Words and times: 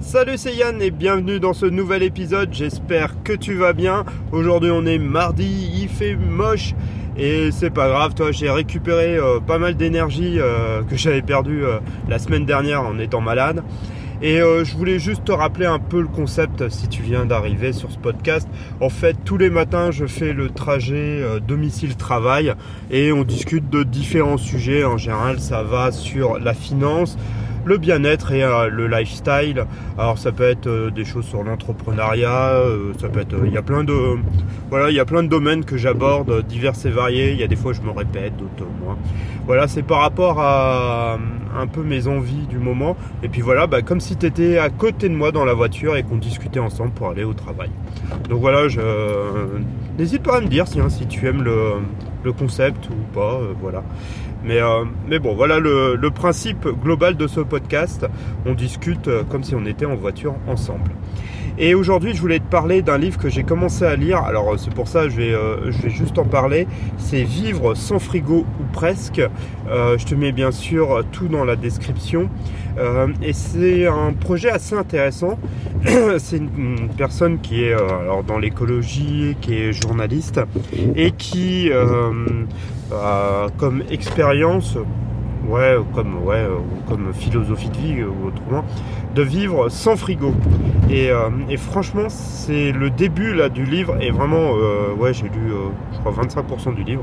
Salut 0.00 0.38
c'est 0.38 0.54
Yann 0.54 0.80
et 0.80 0.92
bienvenue 0.92 1.40
dans 1.40 1.52
ce 1.52 1.66
nouvel 1.66 2.04
épisode, 2.04 2.50
j'espère 2.52 3.20
que 3.24 3.32
tu 3.32 3.54
vas 3.54 3.72
bien. 3.72 4.04
Aujourd'hui 4.30 4.70
on 4.70 4.86
est 4.86 4.98
mardi, 4.98 5.70
il 5.82 5.88
fait 5.88 6.14
moche 6.14 6.74
et 7.16 7.50
c'est 7.50 7.70
pas 7.70 7.88
grave, 7.88 8.14
toi 8.14 8.30
j'ai 8.30 8.48
récupéré 8.48 9.16
euh, 9.16 9.40
pas 9.40 9.58
mal 9.58 9.76
d'énergie 9.76 10.38
euh, 10.38 10.82
que 10.82 10.96
j'avais 10.96 11.20
perdu 11.20 11.64
euh, 11.64 11.80
la 12.08 12.20
semaine 12.20 12.46
dernière 12.46 12.82
en 12.82 12.98
étant 12.98 13.20
malade. 13.20 13.64
Et 14.22 14.38
je 14.38 14.76
voulais 14.76 14.98
juste 14.98 15.26
te 15.26 15.30
rappeler 15.30 15.66
un 15.66 15.78
peu 15.78 16.00
le 16.00 16.08
concept 16.08 16.68
si 16.70 16.88
tu 16.88 17.02
viens 17.02 17.24
d'arriver 17.24 17.72
sur 17.72 17.92
ce 17.92 17.98
podcast. 17.98 18.48
En 18.80 18.88
fait, 18.88 19.16
tous 19.24 19.36
les 19.36 19.48
matins, 19.48 19.92
je 19.92 20.06
fais 20.06 20.32
le 20.32 20.50
trajet 20.50 21.22
domicile-travail 21.46 22.54
et 22.90 23.12
on 23.12 23.22
discute 23.22 23.70
de 23.70 23.84
différents 23.84 24.36
sujets. 24.36 24.82
En 24.82 24.96
général, 24.96 25.38
ça 25.38 25.62
va 25.62 25.92
sur 25.92 26.40
la 26.40 26.52
finance, 26.52 27.16
le 27.68 27.76
bien-être 27.76 28.32
et 28.32 28.42
euh, 28.42 28.68
le 28.68 28.88
lifestyle. 28.88 29.64
Alors 29.98 30.18
ça 30.18 30.32
peut 30.32 30.48
être 30.48 30.66
euh, 30.66 30.90
des 30.90 31.04
choses 31.04 31.26
sur 31.26 31.44
l'entrepreneuriat, 31.44 32.54
euh, 32.54 32.92
ça 32.98 33.08
peut 33.08 33.20
être 33.20 33.36
il 33.44 33.52
y 33.52 33.58
a 33.58 33.62
plein 33.62 33.84
de 33.84 33.94
voilà, 34.70 34.90
il 34.90 34.96
y 34.96 35.00
a 35.00 35.04
plein 35.04 35.22
de 35.22 35.28
domaines 35.28 35.64
que 35.64 35.76
j'aborde 35.76 36.46
divers 36.46 36.74
et 36.84 36.90
variés, 36.90 37.32
il 37.32 37.38
y 37.38 37.42
a 37.42 37.46
des 37.46 37.56
fois 37.56 37.72
je 37.74 37.82
me 37.82 37.90
répète, 37.90 38.36
d'autres 38.36 38.70
moins. 38.82 38.96
Voilà, 39.46 39.68
c'est 39.68 39.82
par 39.82 40.00
rapport 40.00 40.40
à 40.40 41.18
un 41.56 41.66
peu 41.66 41.82
mes 41.82 42.06
envies 42.06 42.46
du 42.48 42.58
moment 42.58 42.96
et 43.22 43.28
puis 43.28 43.42
voilà, 43.42 43.66
bah, 43.66 43.82
comme 43.82 44.00
si 44.00 44.16
tu 44.16 44.26
étais 44.26 44.58
à 44.58 44.70
côté 44.70 45.08
de 45.08 45.14
moi 45.14 45.30
dans 45.30 45.44
la 45.44 45.54
voiture 45.54 45.96
et 45.96 46.02
qu'on 46.02 46.16
discutait 46.16 46.60
ensemble 46.60 46.92
pour 46.92 47.08
aller 47.10 47.24
au 47.24 47.34
travail. 47.34 47.70
Donc 48.28 48.40
voilà, 48.40 48.68
je 48.68 48.80
n'hésite 49.98 50.22
pas 50.22 50.38
à 50.38 50.40
me 50.40 50.48
dire 50.48 50.66
si, 50.66 50.80
hein, 50.80 50.88
si 50.88 51.06
tu 51.06 51.26
aimes 51.26 51.42
le, 51.42 51.74
le 52.24 52.32
concept 52.32 52.88
ou 52.88 53.14
pas, 53.14 53.40
voilà. 53.60 53.82
Mais, 54.44 54.60
euh, 54.60 54.84
mais 55.08 55.18
bon, 55.18 55.34
voilà 55.34 55.58
le, 55.58 56.10
principe 56.10 56.66
global 56.82 57.16
de 57.16 57.26
ce 57.26 57.40
podcast. 57.40 58.06
On 58.46 58.54
discute 58.54 59.08
euh, 59.08 59.22
comme 59.24 59.44
si 59.44 59.54
on 59.54 59.64
était 59.66 59.86
en 59.86 59.96
voiture 59.96 60.34
ensemble. 60.46 60.90
Et 61.60 61.74
aujourd'hui, 61.74 62.14
je 62.14 62.20
voulais 62.20 62.38
te 62.38 62.48
parler 62.48 62.82
d'un 62.82 62.98
livre 62.98 63.18
que 63.18 63.28
j'ai 63.28 63.42
commencé 63.42 63.84
à 63.84 63.96
lire. 63.96 64.18
Alors, 64.18 64.52
euh, 64.52 64.56
c'est 64.56 64.72
pour 64.72 64.86
ça, 64.86 65.08
je 65.08 65.16
vais, 65.16 65.32
je 65.70 65.82
vais 65.82 65.90
juste 65.90 66.18
en 66.18 66.24
parler. 66.24 66.66
C'est 66.98 67.24
Vivre 67.24 67.74
sans 67.74 67.98
frigo 67.98 68.46
ou 68.60 68.64
presque. 68.72 69.20
je 69.66 70.04
te 70.04 70.14
mets 70.14 70.32
bien 70.32 70.50
sûr 70.50 71.04
tout 71.12 71.28
dans 71.28 71.44
la 71.44 71.56
description. 71.56 72.30
et 73.22 73.32
c'est 73.32 73.86
un 73.86 74.12
projet 74.12 74.50
assez 74.50 74.76
intéressant. 74.76 75.38
c'est 76.18 76.36
une, 76.38 76.88
personne 76.96 77.40
qui 77.40 77.64
est 77.64 77.76
dans 78.26 78.38
l'écologie, 78.38 79.36
qui 79.40 79.54
est 79.54 79.72
journaliste 79.72 80.40
et 80.96 81.10
qui 81.10 81.70
euh, 82.90 83.48
comme 83.58 83.82
expérience, 83.90 84.78
ouais, 85.46 85.76
comme, 85.94 86.22
ouais, 86.24 86.46
comme 86.88 87.12
philosophie 87.12 87.68
de 87.68 87.76
vie 87.76 88.02
ou 88.02 88.28
autrement, 88.28 88.64
de 89.14 89.22
vivre 89.22 89.68
sans 89.68 89.96
frigo. 89.96 90.32
Et, 90.88 91.10
euh, 91.10 91.28
franchement, 91.58 92.08
c'est 92.08 92.72
le 92.72 92.88
début 92.88 93.34
là 93.34 93.50
du 93.50 93.64
livre 93.64 93.96
et 94.00 94.10
vraiment, 94.10 94.52
euh, 94.54 94.94
ouais, 94.94 95.12
j'ai 95.12 95.24
lu, 95.24 95.52
je 95.92 95.98
crois, 95.98 96.12
25% 96.12 96.74
du 96.74 96.84
livre. 96.84 97.02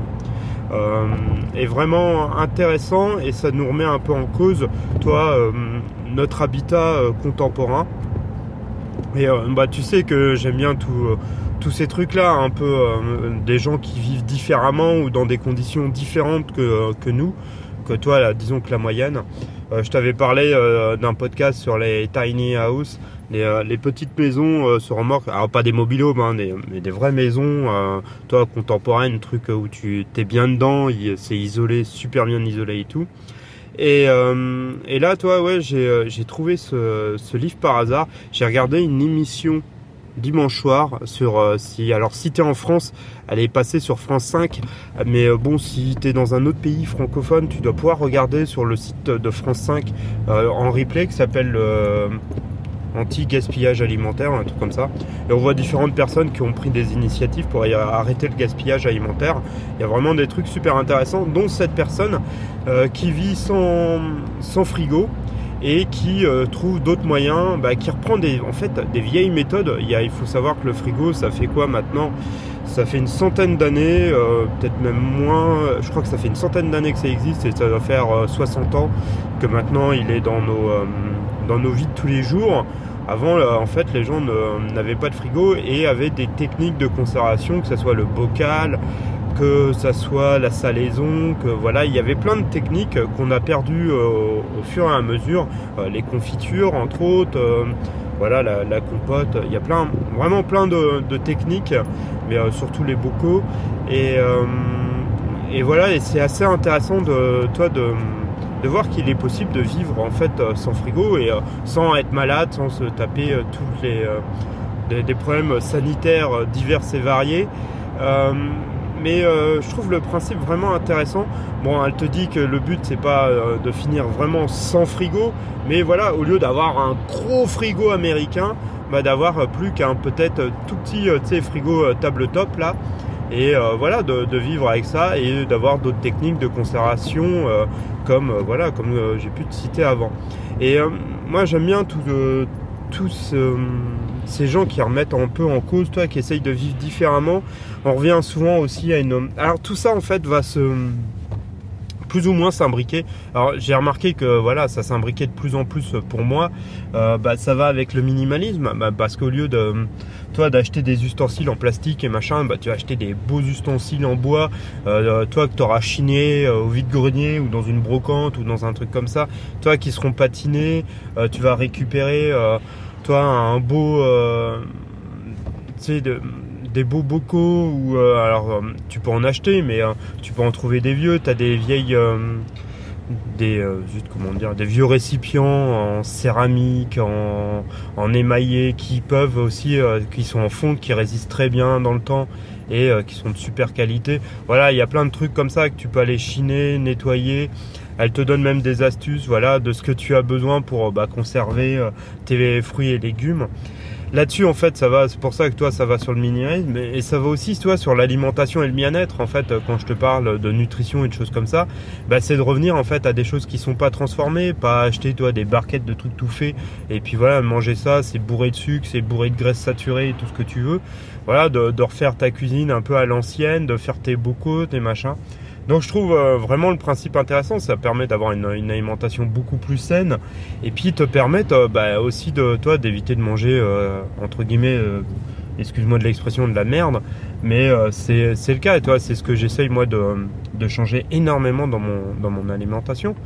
est 1.54 1.66
vraiment 1.66 2.36
intéressant 2.36 3.20
et 3.20 3.30
ça 3.30 3.52
nous 3.52 3.68
remet 3.68 3.84
un 3.84 4.00
peu 4.00 4.12
en 4.12 4.26
cause, 4.26 4.66
toi, 5.00 5.36
notre 6.12 6.42
habitat 6.42 6.96
contemporain. 7.22 7.86
Et 9.16 9.28
bah, 9.54 9.68
tu 9.68 9.82
sais 9.82 10.02
que 10.02 10.34
j'aime 10.34 10.56
bien 10.56 10.74
tout 10.74 11.16
tous 11.60 11.70
ces 11.70 11.86
trucs-là, 11.86 12.30
un 12.32 12.50
peu 12.50 12.64
euh, 12.64 13.30
des 13.44 13.58
gens 13.58 13.78
qui 13.78 13.98
vivent 13.98 14.24
différemment 14.24 14.98
ou 14.98 15.10
dans 15.10 15.26
des 15.26 15.38
conditions 15.38 15.88
différentes 15.88 16.52
que, 16.52 16.60
euh, 16.60 16.92
que 16.92 17.10
nous, 17.10 17.34
que 17.86 17.94
toi, 17.94 18.20
là, 18.20 18.34
disons 18.34 18.60
que 18.60 18.70
la 18.70 18.78
moyenne. 18.78 19.22
Euh, 19.72 19.82
je 19.82 19.90
t'avais 19.90 20.12
parlé 20.12 20.54
d'un 21.00 21.14
podcast 21.14 21.58
sur 21.58 21.78
les 21.78 22.08
tiny 22.08 22.56
house, 22.56 23.00
les, 23.30 23.78
petites 23.78 24.16
maisons 24.16 24.78
sur 24.78 24.96
remorque, 24.96 25.28
alors 25.28 25.48
pas 25.48 25.62
des 25.62 25.72
mobilhomes, 25.72 26.20
hein, 26.20 26.36
mais 26.70 26.80
des 26.80 26.90
vraies 26.90 27.12
maisons, 27.12 28.02
toi, 28.28 28.46
contemporaines, 28.46 29.18
truc 29.18 29.48
où 29.48 29.66
tu 29.66 30.06
t'es 30.12 30.24
bien 30.24 30.46
dedans, 30.46 30.88
c'est 31.16 31.36
isolé, 31.36 31.82
super 31.82 32.26
bien 32.26 32.44
isolé 32.44 32.80
et 32.80 32.84
tout. 32.84 33.06
Et, 33.78 34.06
là, 34.06 35.16
toi, 35.16 35.42
ouais, 35.42 35.60
j'ai 35.60 36.24
trouvé 36.26 36.56
ce 36.56 37.36
livre 37.36 37.56
par 37.56 37.76
hasard. 37.76 38.06
J'ai 38.30 38.46
regardé 38.46 38.80
une 38.82 39.02
émission 39.02 39.62
dimanche 40.16 40.60
soir 40.60 41.00
sur 41.04 41.38
euh, 41.38 41.58
si 41.58 41.92
alors 41.92 42.14
si 42.14 42.30
t'es 42.30 42.42
en 42.42 42.54
France 42.54 42.92
elle 43.28 43.38
est 43.38 43.48
passée 43.48 43.80
sur 43.80 43.98
France 43.98 44.24
5 44.24 44.60
mais 45.04 45.26
euh, 45.26 45.36
bon 45.36 45.58
si 45.58 45.96
t'es 46.00 46.12
dans 46.12 46.34
un 46.34 46.46
autre 46.46 46.58
pays 46.58 46.84
francophone 46.84 47.48
tu 47.48 47.60
dois 47.60 47.72
pouvoir 47.72 47.98
regarder 47.98 48.46
sur 48.46 48.64
le 48.64 48.76
site 48.76 49.04
de 49.06 49.30
France 49.30 49.58
5 49.58 49.92
euh, 50.28 50.48
en 50.48 50.70
replay 50.70 51.06
qui 51.06 51.12
s'appelle 51.12 51.58
anti-gaspillage 52.96 53.82
alimentaire, 53.82 54.32
un 54.32 54.42
truc 54.42 54.58
comme 54.58 54.72
ça. 54.72 54.88
Et 55.28 55.32
on 55.34 55.36
voit 55.36 55.52
différentes 55.52 55.94
personnes 55.94 56.32
qui 56.32 56.40
ont 56.40 56.54
pris 56.54 56.70
des 56.70 56.94
initiatives 56.94 57.44
pour 57.44 57.64
arrêter 57.64 58.26
le 58.26 58.34
gaspillage 58.34 58.86
alimentaire. 58.86 59.42
Il 59.76 59.82
y 59.82 59.84
a 59.84 59.86
vraiment 59.86 60.14
des 60.14 60.26
trucs 60.26 60.48
super 60.48 60.76
intéressants, 60.76 61.26
dont 61.26 61.46
cette 61.48 61.72
personne 61.72 62.20
qui 62.94 63.10
vit 63.10 63.36
sans, 63.36 64.00
sans 64.40 64.64
frigo 64.64 65.10
et 65.62 65.86
qui 65.86 66.26
euh, 66.26 66.46
trouve 66.46 66.80
d'autres 66.80 67.06
moyens, 67.06 67.58
bah, 67.60 67.74
qui 67.74 67.90
reprend 67.90 68.18
des, 68.18 68.40
en 68.40 68.52
fait, 68.52 68.72
des 68.92 69.00
vieilles 69.00 69.30
méthodes. 69.30 69.78
Il, 69.80 70.10
faut 70.10 70.26
savoir 70.26 70.56
que 70.60 70.66
le 70.66 70.72
frigo, 70.72 71.12
ça 71.12 71.30
fait 71.30 71.46
quoi 71.46 71.66
maintenant? 71.66 72.10
Ça 72.64 72.84
fait 72.84 72.98
une 72.98 73.06
centaine 73.06 73.56
d'années, 73.56 74.10
euh, 74.10 74.44
peut-être 74.60 74.78
même 74.80 74.98
moins. 74.98 75.80
Je 75.80 75.88
crois 75.90 76.02
que 76.02 76.08
ça 76.08 76.18
fait 76.18 76.28
une 76.28 76.36
centaine 76.36 76.70
d'années 76.70 76.92
que 76.92 76.98
ça 76.98 77.08
existe 77.08 77.44
et 77.46 77.52
ça 77.52 77.68
doit 77.68 77.80
faire 77.80 78.06
60 78.26 78.74
euh, 78.74 78.78
ans 78.78 78.90
que 79.40 79.46
maintenant 79.46 79.92
il 79.92 80.10
est 80.10 80.20
dans 80.20 80.40
nos, 80.40 80.70
dans 81.46 81.58
nos 81.58 81.70
vies 81.70 81.86
de 81.86 81.92
tous 81.94 82.06
les 82.06 82.22
jours. 82.22 82.64
Avant, 83.08 83.38
en 83.38 83.66
fait, 83.66 83.86
les 83.94 84.02
gens 84.02 84.20
n'avaient 84.74 84.96
pas 84.96 85.10
de 85.10 85.14
frigo 85.14 85.54
et 85.54 85.86
avaient 85.86 86.10
des 86.10 86.26
techniques 86.26 86.76
de 86.76 86.88
conservation, 86.88 87.60
que 87.60 87.68
ce 87.68 87.76
soit 87.76 87.94
le 87.94 88.04
bocal, 88.04 88.80
que 89.38 89.72
ça 89.72 89.92
soit 89.92 90.38
la 90.38 90.50
salaison, 90.50 91.34
que 91.42 91.48
voilà, 91.48 91.84
il 91.84 91.92
y 91.92 91.98
avait 91.98 92.14
plein 92.14 92.36
de 92.36 92.44
techniques 92.44 92.98
qu'on 93.16 93.30
a 93.30 93.40
perdues 93.40 93.90
euh, 93.90 94.40
au 94.58 94.62
fur 94.62 94.84
et 94.84 94.94
à 94.94 95.02
mesure, 95.02 95.46
euh, 95.78 95.88
les 95.88 96.02
confitures 96.02 96.74
entre 96.74 97.02
autres, 97.02 97.38
euh, 97.38 97.64
voilà, 98.18 98.42
la, 98.42 98.80
compote, 98.80 99.36
il 99.44 99.52
y 99.52 99.56
a 99.56 99.60
plein, 99.60 99.88
vraiment 100.16 100.42
plein 100.42 100.66
de, 100.66 101.16
techniques, 101.18 101.74
mais 102.30 102.36
surtout 102.50 102.82
les 102.82 102.96
bocaux. 102.96 103.42
Et, 103.90 104.16
voilà, 105.62 106.00
c'est 106.00 106.20
assez 106.20 106.44
intéressant 106.44 107.02
de 107.02 107.46
toi 107.52 107.68
de, 107.68 107.92
voir 108.64 108.88
qu'il 108.88 109.08
est 109.10 109.14
possible 109.14 109.52
de 109.52 109.60
vivre 109.60 110.00
en 110.00 110.10
fait 110.10 110.32
sans 110.54 110.72
frigo 110.72 111.18
et 111.18 111.30
sans 111.66 111.94
être 111.94 112.12
malade, 112.12 112.48
sans 112.52 112.70
se 112.70 112.84
taper 112.84 113.36
tous 113.52 113.82
les 113.82 114.06
des, 115.02 115.14
problèmes 115.14 115.60
sanitaires 115.60 116.46
divers 116.50 116.80
et 116.94 116.98
variés 116.98 117.48
mais 119.02 119.22
euh, 119.24 119.60
je 119.60 119.68
trouve 119.70 119.90
le 119.90 120.00
principe 120.00 120.38
vraiment 120.40 120.74
intéressant. 120.74 121.26
Bon, 121.64 121.84
elle 121.84 121.94
te 121.94 122.04
dit 122.04 122.28
que 122.28 122.40
le 122.40 122.58
but 122.58 122.80
c'est 122.82 123.00
pas 123.00 123.28
euh, 123.28 123.56
de 123.58 123.70
finir 123.72 124.06
vraiment 124.06 124.48
sans 124.48 124.86
frigo, 124.86 125.32
mais 125.68 125.82
voilà, 125.82 126.14
au 126.14 126.24
lieu 126.24 126.38
d'avoir 126.38 126.78
un 126.78 126.96
gros 127.08 127.46
frigo 127.46 127.90
américain, 127.90 128.54
bah, 128.90 129.02
d'avoir 129.02 129.48
plus 129.48 129.72
qu'un 129.72 129.94
peut-être 129.94 130.50
tout 130.66 130.76
petit 130.76 131.08
euh, 131.08 131.18
frigo 131.42 131.92
table 131.94 132.28
top 132.28 132.56
là. 132.58 132.74
Et 133.32 133.54
voilà, 133.76 134.04
de, 134.04 134.38
vivre 134.38 134.68
avec 134.68 134.84
ça 134.84 135.18
et 135.18 135.46
d'avoir 135.46 135.78
d'autres 135.78 135.98
techniques 135.98 136.38
de 136.38 136.46
conservation 136.46 137.24
comme 138.04 138.32
voilà, 138.46 138.70
comme 138.70 139.18
j'ai 139.18 139.30
pu 139.30 139.44
te 139.44 139.52
citer 139.52 139.82
avant. 139.82 140.12
Et 140.60 140.78
moi 141.26 141.44
j'aime 141.44 141.66
bien 141.66 141.82
tout, 141.82 141.98
tous 142.90 143.34
ces 144.26 144.46
gens 144.46 144.66
qui 144.66 144.82
remettent 144.82 145.14
un 145.14 145.28
peu 145.28 145.44
en 145.44 145.60
cause, 145.60 145.90
toi, 145.90 146.06
qui 146.06 146.18
essayent 146.18 146.40
de 146.40 146.50
vivre 146.50 146.76
différemment. 146.76 147.42
On 147.84 147.94
revient 147.94 148.18
souvent 148.22 148.58
aussi 148.58 148.92
à 148.92 148.98
une. 148.98 149.30
Alors 149.36 149.60
tout 149.60 149.76
ça 149.76 149.94
en 149.94 150.00
fait 150.00 150.26
va 150.26 150.42
se 150.42 150.60
plus 152.16 152.28
ou 152.28 152.32
moins 152.32 152.50
s'imbriquer. 152.50 153.04
Alors 153.34 153.52
j'ai 153.58 153.74
remarqué 153.74 154.14
que 154.14 154.38
voilà, 154.38 154.68
ça 154.68 154.82
s'imbriquait 154.82 155.26
de 155.26 155.32
plus 155.32 155.54
en 155.54 155.66
plus 155.66 155.92
pour 156.08 156.22
moi. 156.22 156.50
Euh, 156.94 157.18
bah, 157.18 157.36
ça 157.36 157.54
va 157.54 157.66
avec 157.66 157.92
le 157.92 158.00
minimalisme, 158.00 158.72
bah, 158.74 158.90
parce 158.90 159.18
qu'au 159.18 159.28
lieu 159.28 159.48
de 159.48 159.86
toi 160.32 160.48
d'acheter 160.48 160.80
des 160.80 161.04
ustensiles 161.04 161.50
en 161.50 161.56
plastique 161.56 162.04
et 162.04 162.08
machin, 162.08 162.46
bah, 162.46 162.56
tu 162.58 162.70
vas 162.70 162.76
acheter 162.76 162.96
des 162.96 163.12
beaux 163.12 163.42
ustensiles 163.42 164.06
en 164.06 164.14
bois. 164.14 164.48
Euh, 164.86 165.26
toi 165.26 165.46
que 165.46 165.54
tu 165.54 165.62
auras 165.62 165.82
chiné 165.82 166.46
euh, 166.46 166.54
au 166.54 166.68
vide-grenier 166.70 167.38
ou 167.38 167.48
dans 167.48 167.60
une 167.60 167.82
brocante 167.82 168.38
ou 168.38 168.44
dans 168.44 168.64
un 168.64 168.72
truc 168.72 168.90
comme 168.90 169.08
ça. 169.08 169.28
Toi 169.60 169.76
qui 169.76 169.92
seront 169.92 170.12
patinés, 170.12 170.86
tu 171.32 171.42
vas 171.42 171.54
récupérer 171.54 172.32
toi 173.04 173.20
un 173.24 173.60
beau, 173.60 174.02
tu 175.76 175.82
sais 175.84 176.00
de 176.00 176.22
des 176.76 176.84
beaux 176.84 177.02
bocaux 177.02 177.72
ou 177.72 177.96
euh, 177.96 178.22
alors 178.22 178.52
euh, 178.52 178.60
tu 178.90 179.00
peux 179.00 179.10
en 179.10 179.24
acheter 179.24 179.62
mais 179.62 179.80
euh, 179.80 179.94
tu 180.20 180.34
peux 180.34 180.42
en 180.42 180.52
trouver 180.52 180.82
des 180.82 180.92
vieux. 180.92 181.18
Tu 181.18 181.30
as 181.30 181.34
des 181.34 181.56
vieilles 181.56 181.96
des 183.38 183.64
comment 184.12 184.34
dire 184.34 184.54
des 184.54 184.64
vieux 184.64 184.84
récipients 184.84 185.44
en 185.44 186.02
céramique 186.02 186.98
en, 186.98 187.64
en 187.96 188.12
émaillé 188.12 188.74
qui 188.74 189.00
peuvent 189.00 189.38
aussi 189.38 189.78
qui 190.10 190.24
sont 190.24 190.40
en 190.40 190.48
fonte 190.48 190.80
qui 190.80 190.92
résistent 190.92 191.30
très 191.30 191.48
bien 191.48 191.80
dans 191.80 191.94
le 191.94 192.00
temps 192.00 192.28
et 192.68 192.90
qui 193.06 193.14
sont 193.14 193.30
de 193.30 193.36
super 193.36 193.72
qualité. 193.72 194.20
Voilà 194.46 194.72
il 194.72 194.76
y 194.76 194.82
a 194.82 194.86
plein 194.86 195.06
de 195.06 195.10
trucs 195.10 195.32
comme 195.32 195.50
ça 195.50 195.70
que 195.70 195.76
tu 195.76 195.88
peux 195.88 196.00
aller 196.00 196.18
chiner 196.18 196.78
nettoyer. 196.78 197.48
Elle 197.98 198.12
te 198.12 198.20
donne 198.20 198.42
même 198.42 198.60
des 198.60 198.82
astuces, 198.82 199.26
voilà, 199.26 199.58
de 199.58 199.72
ce 199.72 199.82
que 199.82 199.92
tu 199.92 200.14
as 200.14 200.20
besoin 200.20 200.60
pour 200.60 200.92
bah, 200.92 201.06
conserver 201.06 201.82
tes 202.26 202.60
fruits 202.60 202.90
et 202.90 202.98
légumes 202.98 203.46
là-dessus, 204.12 204.44
en 204.44 204.54
fait, 204.54 204.76
ça 204.76 204.88
va. 204.88 205.08
C'est 205.08 205.20
pour 205.20 205.34
ça 205.34 205.50
que 205.50 205.54
toi, 205.54 205.70
ça 205.70 205.86
va 205.86 205.98
sur 205.98 206.12
le 206.12 206.20
minimalisme, 206.20 206.76
et 206.76 207.02
ça 207.02 207.18
va 207.18 207.28
aussi, 207.28 207.58
toi, 207.58 207.76
sur 207.76 207.94
l'alimentation 207.94 208.62
et 208.62 208.66
le 208.66 208.72
bien-être. 208.72 209.20
En 209.20 209.26
fait, 209.26 209.52
quand 209.66 209.78
je 209.78 209.86
te 209.86 209.92
parle 209.92 210.38
de 210.38 210.52
nutrition 210.52 211.04
et 211.04 211.08
de 211.08 211.12
choses 211.12 211.30
comme 211.30 211.46
ça, 211.46 211.66
bah, 212.08 212.20
c'est 212.20 212.36
de 212.36 212.42
revenir 212.42 212.76
en 212.76 212.84
fait 212.84 213.06
à 213.06 213.12
des 213.12 213.24
choses 213.24 213.46
qui 213.46 213.58
sont 213.58 213.74
pas 213.74 213.90
transformées, 213.90 214.52
pas 214.52 214.82
acheter, 214.82 215.14
toi, 215.14 215.32
des 215.32 215.44
barquettes 215.44 215.84
de 215.84 215.94
trucs 215.94 216.16
tout 216.16 216.28
faits, 216.28 216.54
et 216.90 217.00
puis 217.00 217.16
voilà, 217.16 217.42
manger 217.42 217.74
ça, 217.74 218.02
c'est 218.02 218.18
bourré 218.18 218.50
de 218.50 218.56
sucre, 218.56 218.86
c'est 218.90 219.00
bourré 219.00 219.30
de 219.30 219.36
graisse 219.36 219.58
saturée, 219.58 220.14
tout 220.18 220.26
ce 220.26 220.32
que 220.32 220.42
tu 220.42 220.60
veux. 220.60 220.80
Voilà, 221.26 221.48
de, 221.48 221.72
de 221.72 221.82
refaire 221.82 222.16
ta 222.16 222.30
cuisine 222.30 222.70
un 222.70 222.82
peu 222.82 222.96
à 222.96 223.04
l'ancienne, 223.04 223.66
de 223.66 223.76
faire 223.76 223.98
tes 223.98 224.16
bocaux, 224.16 224.66
tes 224.66 224.80
machins. 224.80 225.14
Donc 225.68 225.82
je 225.82 225.88
trouve 225.88 226.12
euh, 226.12 226.36
vraiment 226.36 226.70
le 226.70 226.76
principe 226.76 227.16
intéressant, 227.16 227.58
ça 227.58 227.76
permet 227.76 228.06
d'avoir 228.06 228.32
une, 228.32 228.44
alimentation 228.44 229.26
beaucoup 229.26 229.56
plus 229.56 229.78
saine 229.78 230.18
et 230.62 230.70
puis 230.70 230.92
te 230.92 231.02
permet 231.02 231.52
euh, 231.52 231.66
bah, 231.66 232.00
aussi 232.00 232.30
de 232.30 232.56
toi 232.56 232.78
d'éviter 232.78 233.16
de 233.16 233.20
manger 233.20 233.58
euh, 233.60 234.02
entre 234.22 234.44
guillemets 234.44 234.78
excuse-moi 235.58 235.98
de 235.98 236.04
l'expression 236.04 236.46
de 236.46 236.54
la 236.54 236.64
merde, 236.64 237.00
mais 237.42 237.70
c'est 237.90 238.34
le 238.34 238.58
cas 238.58 238.76
et 238.76 238.80
toi 238.80 239.00
c'est 239.00 239.14
ce 239.14 239.22
que 239.24 239.34
j'essaye 239.34 239.68
moi 239.68 239.86
de, 239.86 240.68
changer 240.68 241.04
énormément 241.10 241.66
dans 241.66 241.80
mon, 241.80 242.14
dans 242.20 242.30
mon 242.30 242.48
alimentation. 242.48 243.16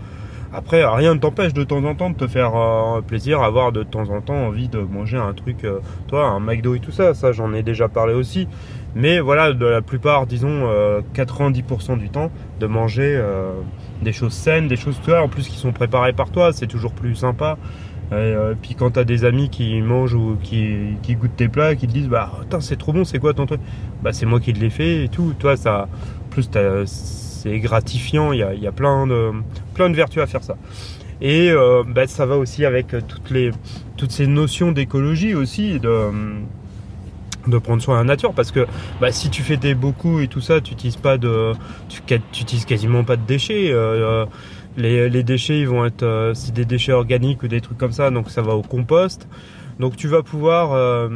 Après, 0.53 0.85
rien 0.85 1.15
ne 1.15 1.21
t'empêche 1.21 1.53
de 1.53 1.63
temps 1.63 1.85
en 1.85 1.95
temps 1.95 2.11
de 2.11 2.17
te 2.17 2.27
faire 2.27 2.53
plaisir, 3.07 3.41
avoir 3.41 3.71
de 3.71 3.85
temps 3.85 4.11
en 4.11 4.21
temps 4.21 4.47
envie 4.49 4.69
de 4.69 4.81
manger 4.81 5.17
un 5.17 5.33
truc, 5.33 5.65
toi, 6.09 6.27
un 6.27 6.41
McDo 6.41 6.75
et 6.75 6.81
tout 6.81 6.91
ça. 6.91 7.15
Ça, 7.15 7.31
j'en 7.31 7.55
ai 7.55 7.63
déjà 7.63 7.89
parlé 7.89 8.15
aussi. 8.15 8.49
Mais 8.95 9.21
voilà, 9.21 9.53
de 9.53 9.67
la 9.67 9.83
plupart, 9.83 10.27
disons 10.27 10.67
90% 11.15 11.93
euh, 11.93 11.97
du 11.97 12.11
temps, 12.11 12.31
de 12.59 12.67
manger 12.67 13.15
euh, 13.17 13.53
des 14.03 14.13
choses 14.13 14.33
saines, 14.33 14.69
des 14.69 14.77
choses 14.77 15.01
toi, 15.05 15.23
en 15.23 15.29
plus 15.29 15.49
qui 15.49 15.57
sont 15.57 15.73
préparées 15.73 16.13
par 16.13 16.31
toi, 16.31 16.53
c'est 16.53 16.67
toujours 16.67 16.93
plus 16.93 17.15
sympa. 17.15 17.57
Et 18.11 18.15
euh, 18.15 18.55
puis 18.61 18.75
quand 18.75 18.91
t'as 18.91 19.05
des 19.05 19.25
amis 19.25 19.51
qui 19.51 19.81
mangent 19.81 20.15
ou 20.15 20.37
qui, 20.43 20.97
qui 21.03 21.15
goûtent 21.15 21.37
tes 21.37 21.49
plats, 21.49 21.77
qui 21.77 21.87
te 21.87 21.93
disent 21.93 22.09
bah 22.09 22.33
c'est 22.59 22.77
trop 22.77 22.93
bon, 22.93 23.05
c'est 23.05 23.21
quoi 23.21 23.35
ton 23.35 23.47
truc? 23.47 23.61
Bah 24.03 24.13
c'est 24.13 24.27
moi 24.27 24.41
qui 24.41 24.53
l'ai 24.53 24.71
fait 24.71 25.05
et 25.05 25.09
tout. 25.09 25.33
Toi 25.39 25.57
ça, 25.57 25.89
plus 26.31 26.51
c'est 26.87 27.61
gratifiant. 27.61 28.33
Il 28.33 28.41
y 28.41 28.43
a, 28.43 28.53
y 28.53 28.67
a, 28.67 28.73
plein 28.73 29.07
de 29.07 29.31
plein 29.75 29.89
de 29.89 29.95
vertus 29.95 30.21
à 30.21 30.27
faire 30.27 30.43
ça. 30.43 30.57
Et 31.21 31.53
bah, 31.87 32.09
ça 32.09 32.27
va 32.27 32.37
aussi 32.37 32.65
avec 32.65 32.89
toutes 33.07 33.31
les 33.31 33.53
toutes 33.97 34.11
ces 34.11 34.27
notions 34.27 34.73
d'écologie 34.73 35.37
aussi 35.37 35.79
de 35.79 36.11
de 37.47 37.59
prendre 37.59 37.83
soin 37.83 37.95
de 37.95 38.01
la 38.01 38.05
nature 38.05 38.33
parce 38.33 38.51
que 38.51 38.67
bah, 39.01 39.13
si 39.13 39.31
tu 39.31 39.43
fais 39.43 39.57
des 39.57 39.75
beaucoup 39.75 40.21
et 40.21 40.29
tout 40.29 40.41
ça 40.41 40.61
tu 40.61 40.73
utilises 40.73 40.97
pas 40.97 41.19
de 41.19 41.53
tu, 41.89 42.01
utilises 42.41 42.65
quasiment 42.65 43.05
pas 43.05 43.17
de 43.17 43.27
déchets 43.27 43.71
euh, 43.71 44.27
euh, 44.79 45.09
les, 45.09 45.23
déchets 45.23 45.61
ils 45.61 45.69
vont 45.69 45.85
être 45.85 46.03
euh, 46.03 46.35
des 46.55 46.65
déchets 46.65 46.93
organiques 46.93 47.43
ou 47.43 47.49
des 47.49 47.61
trucs 47.61 47.79
comme 47.79 47.93
ça 47.93 48.11
donc 48.11 48.31
ça 48.31 48.43
va 48.43 48.55
au 48.55 48.63
compost. 48.63 49.29
Donc 49.79 49.97
tu 49.97 50.09
vas 50.09 50.23
pouvoir 50.23 51.09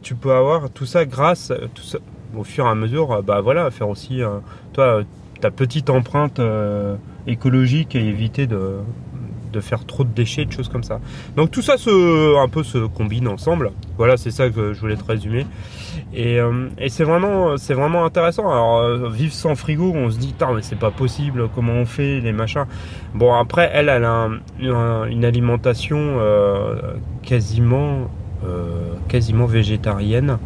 tu 0.00 0.14
peux 0.14 0.32
avoir 0.32 0.70
tout 0.70 0.86
ça 0.86 1.04
grâce 1.04 1.52
au 2.34 2.42
fur 2.42 2.64
et 2.64 2.68
à 2.68 2.74
mesure 2.74 3.22
bah 3.22 3.42
voilà 3.42 3.70
faire 3.70 3.90
aussi 3.90 4.22
toi 4.72 5.02
ta 5.42 5.50
petite 5.50 5.90
empreinte 5.90 6.40
écologique 7.26 7.94
et 7.94 8.08
éviter 8.08 8.46
de 8.46 8.78
de 9.52 9.60
faire 9.60 9.84
trop 9.84 10.04
de 10.04 10.10
déchets, 10.10 10.44
de 10.44 10.52
choses 10.52 10.68
comme 10.68 10.82
ça. 10.82 11.00
Donc 11.36 11.50
tout 11.50 11.62
ça 11.62 11.76
se, 11.76 12.42
un 12.42 12.48
peu 12.48 12.62
se 12.62 12.78
combine 12.78 13.28
ensemble. 13.28 13.72
Voilà, 13.96 14.16
c'est 14.16 14.30
ça 14.30 14.48
que 14.48 14.72
je 14.72 14.80
voulais 14.80 14.96
te 14.96 15.04
résumer. 15.04 15.46
Et, 16.14 16.38
euh, 16.38 16.68
c'est 16.88 17.04
vraiment, 17.04 17.56
c'est 17.56 17.74
vraiment 17.74 18.04
intéressant. 18.04 18.50
Alors 18.50 18.78
euh, 18.78 19.08
vivre 19.10 19.32
sans 19.32 19.54
frigo, 19.54 19.92
on 19.94 20.10
se 20.10 20.18
dit, 20.18 20.34
mais 20.54 20.62
c'est 20.62 20.78
pas 20.78 20.90
possible. 20.90 21.48
Comment 21.54 21.74
on 21.74 21.86
fait 21.86 22.20
les 22.20 22.32
machins 22.32 22.64
Bon 23.14 23.34
après, 23.34 23.70
elle, 23.72 23.88
a 23.88 24.28
une 24.60 25.24
alimentation 25.24 25.98
euh, 25.98 26.94
quasiment, 27.22 28.10
quasiment 29.08 29.46
végétarienne. 29.46 30.38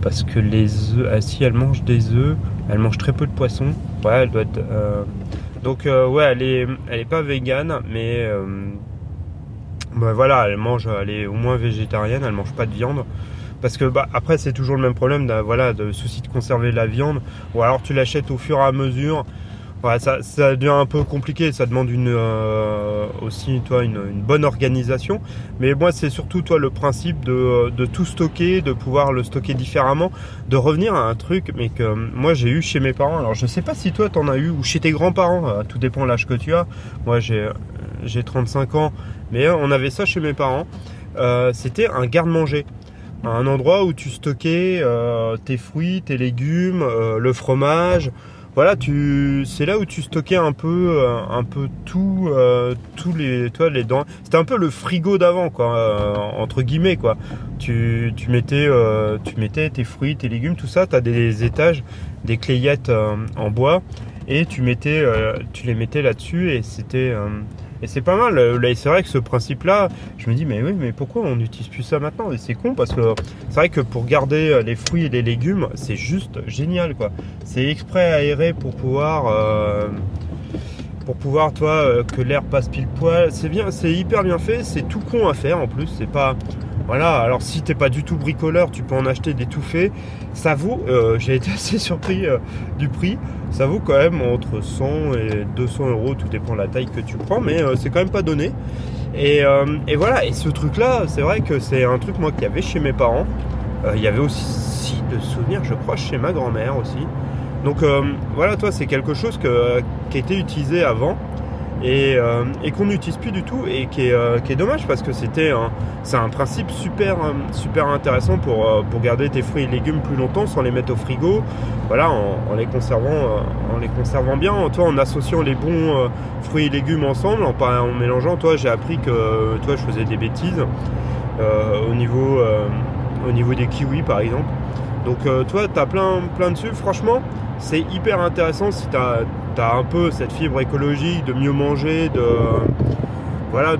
parce 0.00 0.22
que 0.22 0.38
les 0.38 0.94
œufs, 0.94 1.08
ah, 1.12 1.20
si 1.20 1.44
elle 1.44 1.54
mange 1.54 1.82
des 1.84 2.12
œufs, 2.12 2.36
elle 2.68 2.78
mange 2.78 2.98
très 2.98 3.12
peu 3.12 3.26
de 3.26 3.32
poissons. 3.32 3.72
Ouais, 4.04 4.22
elle 4.22 4.30
doit 4.30 4.42
être 4.42 4.60
donc 5.62 5.86
euh, 5.86 6.06
ouais, 6.06 6.24
elle 6.24 6.42
est, 6.42 6.66
elle 6.88 7.00
est 7.00 7.04
pas 7.04 7.22
végane, 7.22 7.80
mais 7.88 8.16
euh, 8.18 8.44
bah, 9.94 10.12
voilà, 10.12 10.46
elle 10.48 10.56
mange, 10.56 10.88
elle 11.00 11.10
est 11.10 11.26
au 11.26 11.34
moins 11.34 11.56
végétarienne, 11.56 12.22
elle 12.24 12.32
mange 12.32 12.52
pas 12.52 12.66
de 12.66 12.72
viande. 12.72 13.04
Parce 13.60 13.76
que 13.76 13.84
bah, 13.84 14.08
après 14.12 14.38
c'est 14.38 14.52
toujours 14.52 14.74
le 14.74 14.82
même 14.82 14.94
problème, 14.94 15.30
voilà, 15.44 15.72
de 15.72 15.92
souci 15.92 16.20
de 16.20 16.28
conserver 16.28 16.72
la 16.72 16.86
viande. 16.86 17.20
Ou 17.54 17.62
alors 17.62 17.80
tu 17.80 17.94
l'achètes 17.94 18.30
au 18.32 18.38
fur 18.38 18.58
et 18.58 18.62
à 18.62 18.72
mesure 18.72 19.24
ça, 19.98 20.56
devient 20.56 20.68
un 20.68 20.86
peu 20.86 21.02
compliqué, 21.02 21.52
ça 21.52 21.66
demande 21.66 21.90
une, 21.90 22.08
euh, 22.08 23.06
aussi 23.20 23.60
toi, 23.64 23.84
une, 23.84 24.22
bonne 24.22 24.44
organisation. 24.44 25.20
Mais 25.60 25.74
moi, 25.74 25.92
c'est 25.92 26.10
surtout 26.10 26.42
toi 26.42 26.58
le 26.58 26.70
principe 26.70 27.24
de, 27.24 27.70
de, 27.70 27.86
tout 27.86 28.04
stocker, 28.04 28.60
de 28.60 28.72
pouvoir 28.72 29.12
le 29.12 29.24
stocker 29.24 29.54
différemment, 29.54 30.12
de 30.48 30.56
revenir 30.56 30.94
à 30.94 31.08
un 31.08 31.14
truc, 31.14 31.52
mais 31.56 31.68
que 31.68 31.94
moi 31.94 32.34
j'ai 32.34 32.48
eu 32.48 32.62
chez 32.62 32.80
mes 32.80 32.92
parents. 32.92 33.18
Alors 33.18 33.34
je 33.34 33.46
sais 33.46 33.62
pas 33.62 33.74
si 33.74 33.92
toi 33.92 34.08
t'en 34.08 34.28
as 34.28 34.36
eu 34.36 34.50
ou 34.50 34.62
chez 34.62 34.80
tes 34.80 34.92
grands-parents, 34.92 35.48
euh, 35.48 35.62
tout 35.68 35.78
dépend 35.78 36.04
l'âge 36.04 36.26
que 36.26 36.34
tu 36.34 36.54
as. 36.54 36.66
Moi 37.06 37.20
j'ai 37.20 37.48
j'ai 38.04 38.22
35 38.22 38.74
ans, 38.74 38.92
mais 39.30 39.48
on 39.48 39.70
avait 39.70 39.90
ça 39.90 40.04
chez 40.04 40.20
mes 40.20 40.32
parents. 40.32 40.66
Euh, 41.16 41.52
C'était 41.52 41.88
un 41.88 42.06
garde-manger 42.06 42.66
un 43.24 43.46
endroit 43.46 43.84
où 43.84 43.92
tu 43.92 44.10
stockais 44.10 44.80
euh, 44.82 45.36
tes 45.36 45.56
fruits, 45.56 46.02
tes 46.02 46.16
légumes, 46.16 46.82
euh, 46.82 47.18
le 47.18 47.32
fromage, 47.32 48.10
voilà, 48.54 48.76
tu, 48.76 49.44
c'est 49.46 49.64
là 49.64 49.78
où 49.78 49.86
tu 49.86 50.02
stockais 50.02 50.36
un 50.36 50.52
peu, 50.52 50.98
euh, 50.98 51.18
un 51.30 51.42
peu 51.42 51.68
tout, 51.86 52.28
euh, 52.30 52.74
tous 52.96 53.14
les, 53.14 53.50
toi, 53.50 53.70
les 53.70 53.82
dents. 53.82 54.04
C'était 54.24 54.36
un 54.36 54.44
peu 54.44 54.58
le 54.58 54.68
frigo 54.68 55.16
d'avant, 55.16 55.48
quoi, 55.48 55.74
euh, 55.74 56.14
entre 56.16 56.60
guillemets, 56.60 56.96
quoi. 56.96 57.16
Tu, 57.58 58.12
tu 58.14 58.30
mettais, 58.30 58.68
tu 59.24 59.36
mettais 59.40 59.70
tes 59.70 59.84
fruits, 59.84 60.16
tes 60.16 60.28
légumes, 60.28 60.56
tout 60.56 60.66
ça. 60.66 60.86
T'as 60.86 61.00
des 61.00 61.44
étages, 61.44 61.82
des 62.24 62.36
clayettes 62.36 62.92
en 63.36 63.50
bois, 63.50 63.82
et 64.28 64.44
tu 64.44 64.62
mettais, 64.62 65.02
tu 65.52 65.66
les 65.66 65.74
mettais 65.74 66.02
là-dessus, 66.02 66.52
et 66.52 66.62
c'était 66.62 67.14
et 67.82 67.86
c'est 67.86 68.00
pas 68.00 68.16
mal. 68.16 68.34
Là, 68.34 68.74
c'est 68.74 68.88
vrai 68.88 69.02
que 69.02 69.08
ce 69.08 69.18
principe-là, 69.18 69.88
je 70.18 70.30
me 70.30 70.34
dis, 70.34 70.46
mais 70.46 70.62
oui, 70.62 70.72
mais 70.72 70.92
pourquoi 70.92 71.22
on 71.22 71.36
n'utilise 71.36 71.68
plus 71.68 71.82
ça 71.82 71.98
maintenant? 71.98 72.30
Et 72.32 72.38
c'est 72.38 72.54
con 72.54 72.74
parce 72.74 72.92
que 72.92 73.14
c'est 73.48 73.56
vrai 73.56 73.68
que 73.68 73.80
pour 73.80 74.06
garder 74.06 74.50
euh, 74.50 74.62
les 74.62 74.76
fruits 74.76 75.04
et 75.06 75.08
les 75.08 75.22
légumes, 75.22 75.68
c'est 75.74 75.96
juste 75.96 76.38
génial, 76.46 76.94
quoi. 76.94 77.10
C'est 77.44 77.66
exprès 77.66 78.12
aéré 78.12 78.52
pour 78.52 78.74
pouvoir. 78.74 79.26
Euh, 79.26 79.88
pour 81.04 81.16
pouvoir, 81.16 81.52
toi, 81.52 81.70
euh, 81.70 82.04
que 82.04 82.22
l'air 82.22 82.44
passe 82.44 82.68
pile 82.68 82.86
poil. 82.86 83.32
C'est 83.32 83.48
bien, 83.48 83.72
c'est 83.72 83.92
hyper 83.92 84.22
bien 84.22 84.38
fait. 84.38 84.62
C'est 84.62 84.82
tout 84.82 85.00
con 85.00 85.28
à 85.28 85.34
faire 85.34 85.58
en 85.58 85.66
plus. 85.66 85.88
C'est 85.98 86.08
pas. 86.08 86.36
Voilà, 86.92 87.20
alors 87.20 87.40
si 87.40 87.62
t'es 87.62 87.74
pas 87.74 87.88
du 87.88 88.04
tout 88.04 88.16
bricoleur, 88.16 88.70
tu 88.70 88.82
peux 88.82 88.94
en 88.94 89.06
acheter 89.06 89.32
des 89.32 89.46
tout 89.46 89.62
faits. 89.62 89.90
Ça 90.34 90.54
vaut, 90.54 90.84
j'ai 91.16 91.36
été 91.36 91.50
assez 91.54 91.78
surpris 91.78 92.26
du 92.78 92.88
prix 92.88 93.16
ça 93.52 93.66
vaut 93.66 93.80
quand 93.80 93.98
même 93.98 94.22
entre 94.22 94.62
100 94.62 95.12
et 95.12 95.44
200 95.56 95.90
euros, 95.90 96.14
tout 96.14 96.28
dépend 96.28 96.54
de 96.54 96.58
la 96.58 96.68
taille 96.68 96.86
que 96.86 97.00
tu 97.00 97.18
prends, 97.18 97.40
mais 97.40 97.62
euh, 97.62 97.76
c'est 97.76 97.90
quand 97.90 97.98
même 97.98 98.10
pas 98.10 98.22
donné. 98.22 98.50
Euh, 99.14 99.76
et, 99.86 99.94
voilà, 99.94 100.24
et 100.24 100.32
ce 100.32 100.48
truc-là, 100.48 101.02
c'est 101.06 101.20
vrai 101.20 101.42
que 101.42 101.58
c'est 101.58 101.84
un 101.84 101.98
truc 101.98 102.18
moi 102.18 102.32
qu'il 102.32 102.44
y 102.44 102.46
avait 102.46 102.62
chez 102.62 102.80
mes 102.80 102.94
parents. 102.94 103.26
Euh, 103.84 103.92
il 103.94 104.02
y 104.02 104.06
avait 104.06 104.20
aussi 104.20 105.02
de 105.12 105.20
souvenirs, 105.20 105.62
je 105.64 105.74
crois, 105.74 105.96
chez 105.96 106.16
ma 106.16 106.32
grand-mère 106.32 106.78
aussi. 106.78 107.06
Donc 107.62 107.84
voilà, 108.34 108.56
toi, 108.56 108.72
c'est 108.72 108.86
quelque 108.86 109.14
chose 109.14 109.38
qui 109.38 109.46
a 109.46 110.18
été 110.18 110.36
utilisé 110.36 110.82
avant 110.82 111.16
euh, 111.84 112.44
et, 112.62 112.70
qu'on 112.70 112.86
n'utilise 112.86 113.16
plus 113.16 113.32
du 113.32 113.42
tout 113.42 113.64
et 113.66 113.86
qui 113.86 114.06
est, 114.06 114.12
euh, 114.12 114.38
dommage 114.56 114.86
parce 114.86 115.02
que 115.02 115.12
c'était 115.12 115.52
c'est 116.02 116.16
un 116.16 116.28
principe 116.28 116.70
super 116.70 117.16
euh, 117.16 117.32
super 117.52 117.88
intéressant 117.88 118.38
pour, 118.38 118.84
pour 118.90 119.00
garder 119.00 119.28
tes 119.28 119.42
fruits 119.42 119.64
et 119.64 119.66
légumes 119.66 120.00
plus 120.00 120.16
longtemps 120.16 120.46
sans 120.46 120.62
les 120.62 120.70
mettre 120.70 120.92
au 120.92 120.96
frigo. 120.96 121.42
Voilà 121.88 122.10
en, 122.10 122.54
les 122.56 122.66
conservant 122.66 123.42
en 123.74 123.78
les 123.78 123.88
conservant 123.88 124.36
bien. 124.36 124.52
Toi 124.72 124.84
en 124.84 124.98
associant 124.98 125.42
les 125.42 125.54
bons 125.54 126.10
fruits 126.42 126.66
et 126.66 126.68
légumes 126.68 127.04
ensemble 127.04 127.44
en, 127.44 127.54
en 127.60 127.92
mélangeant 127.92 128.36
toi 128.36 128.56
j'ai 128.56 128.68
appris 128.68 128.98
que 128.98 129.58
toi 129.64 129.76
je 129.76 129.82
faisais 129.82 130.04
des 130.04 130.16
bêtises 130.16 130.64
au 131.40 131.94
niveau 131.94 132.40
au 133.28 133.32
niveau 133.32 133.54
des 133.54 133.66
kiwis 133.66 134.02
par 134.02 134.20
exemple. 134.20 134.48
Donc 135.04 135.18
toi 135.48 135.66
tu 135.72 135.80
as 135.80 135.86
plein 135.86 136.22
plein 136.36 136.52
dessus 136.52 136.72
franchement 136.72 137.20
c'est 137.58 137.80
hyper 137.80 138.20
intéressant 138.20 138.70
si 138.70 138.86
tu 138.88 138.96
as 138.96 139.20
as 139.60 139.74
un 139.74 139.84
peu 139.84 140.10
cette 140.10 140.32
fibre 140.32 140.60
écologique 140.60 141.24
de 141.24 141.32
mieux 141.32 141.52
manger, 141.52 142.08
de 142.08 142.22
voilà, 143.52 143.76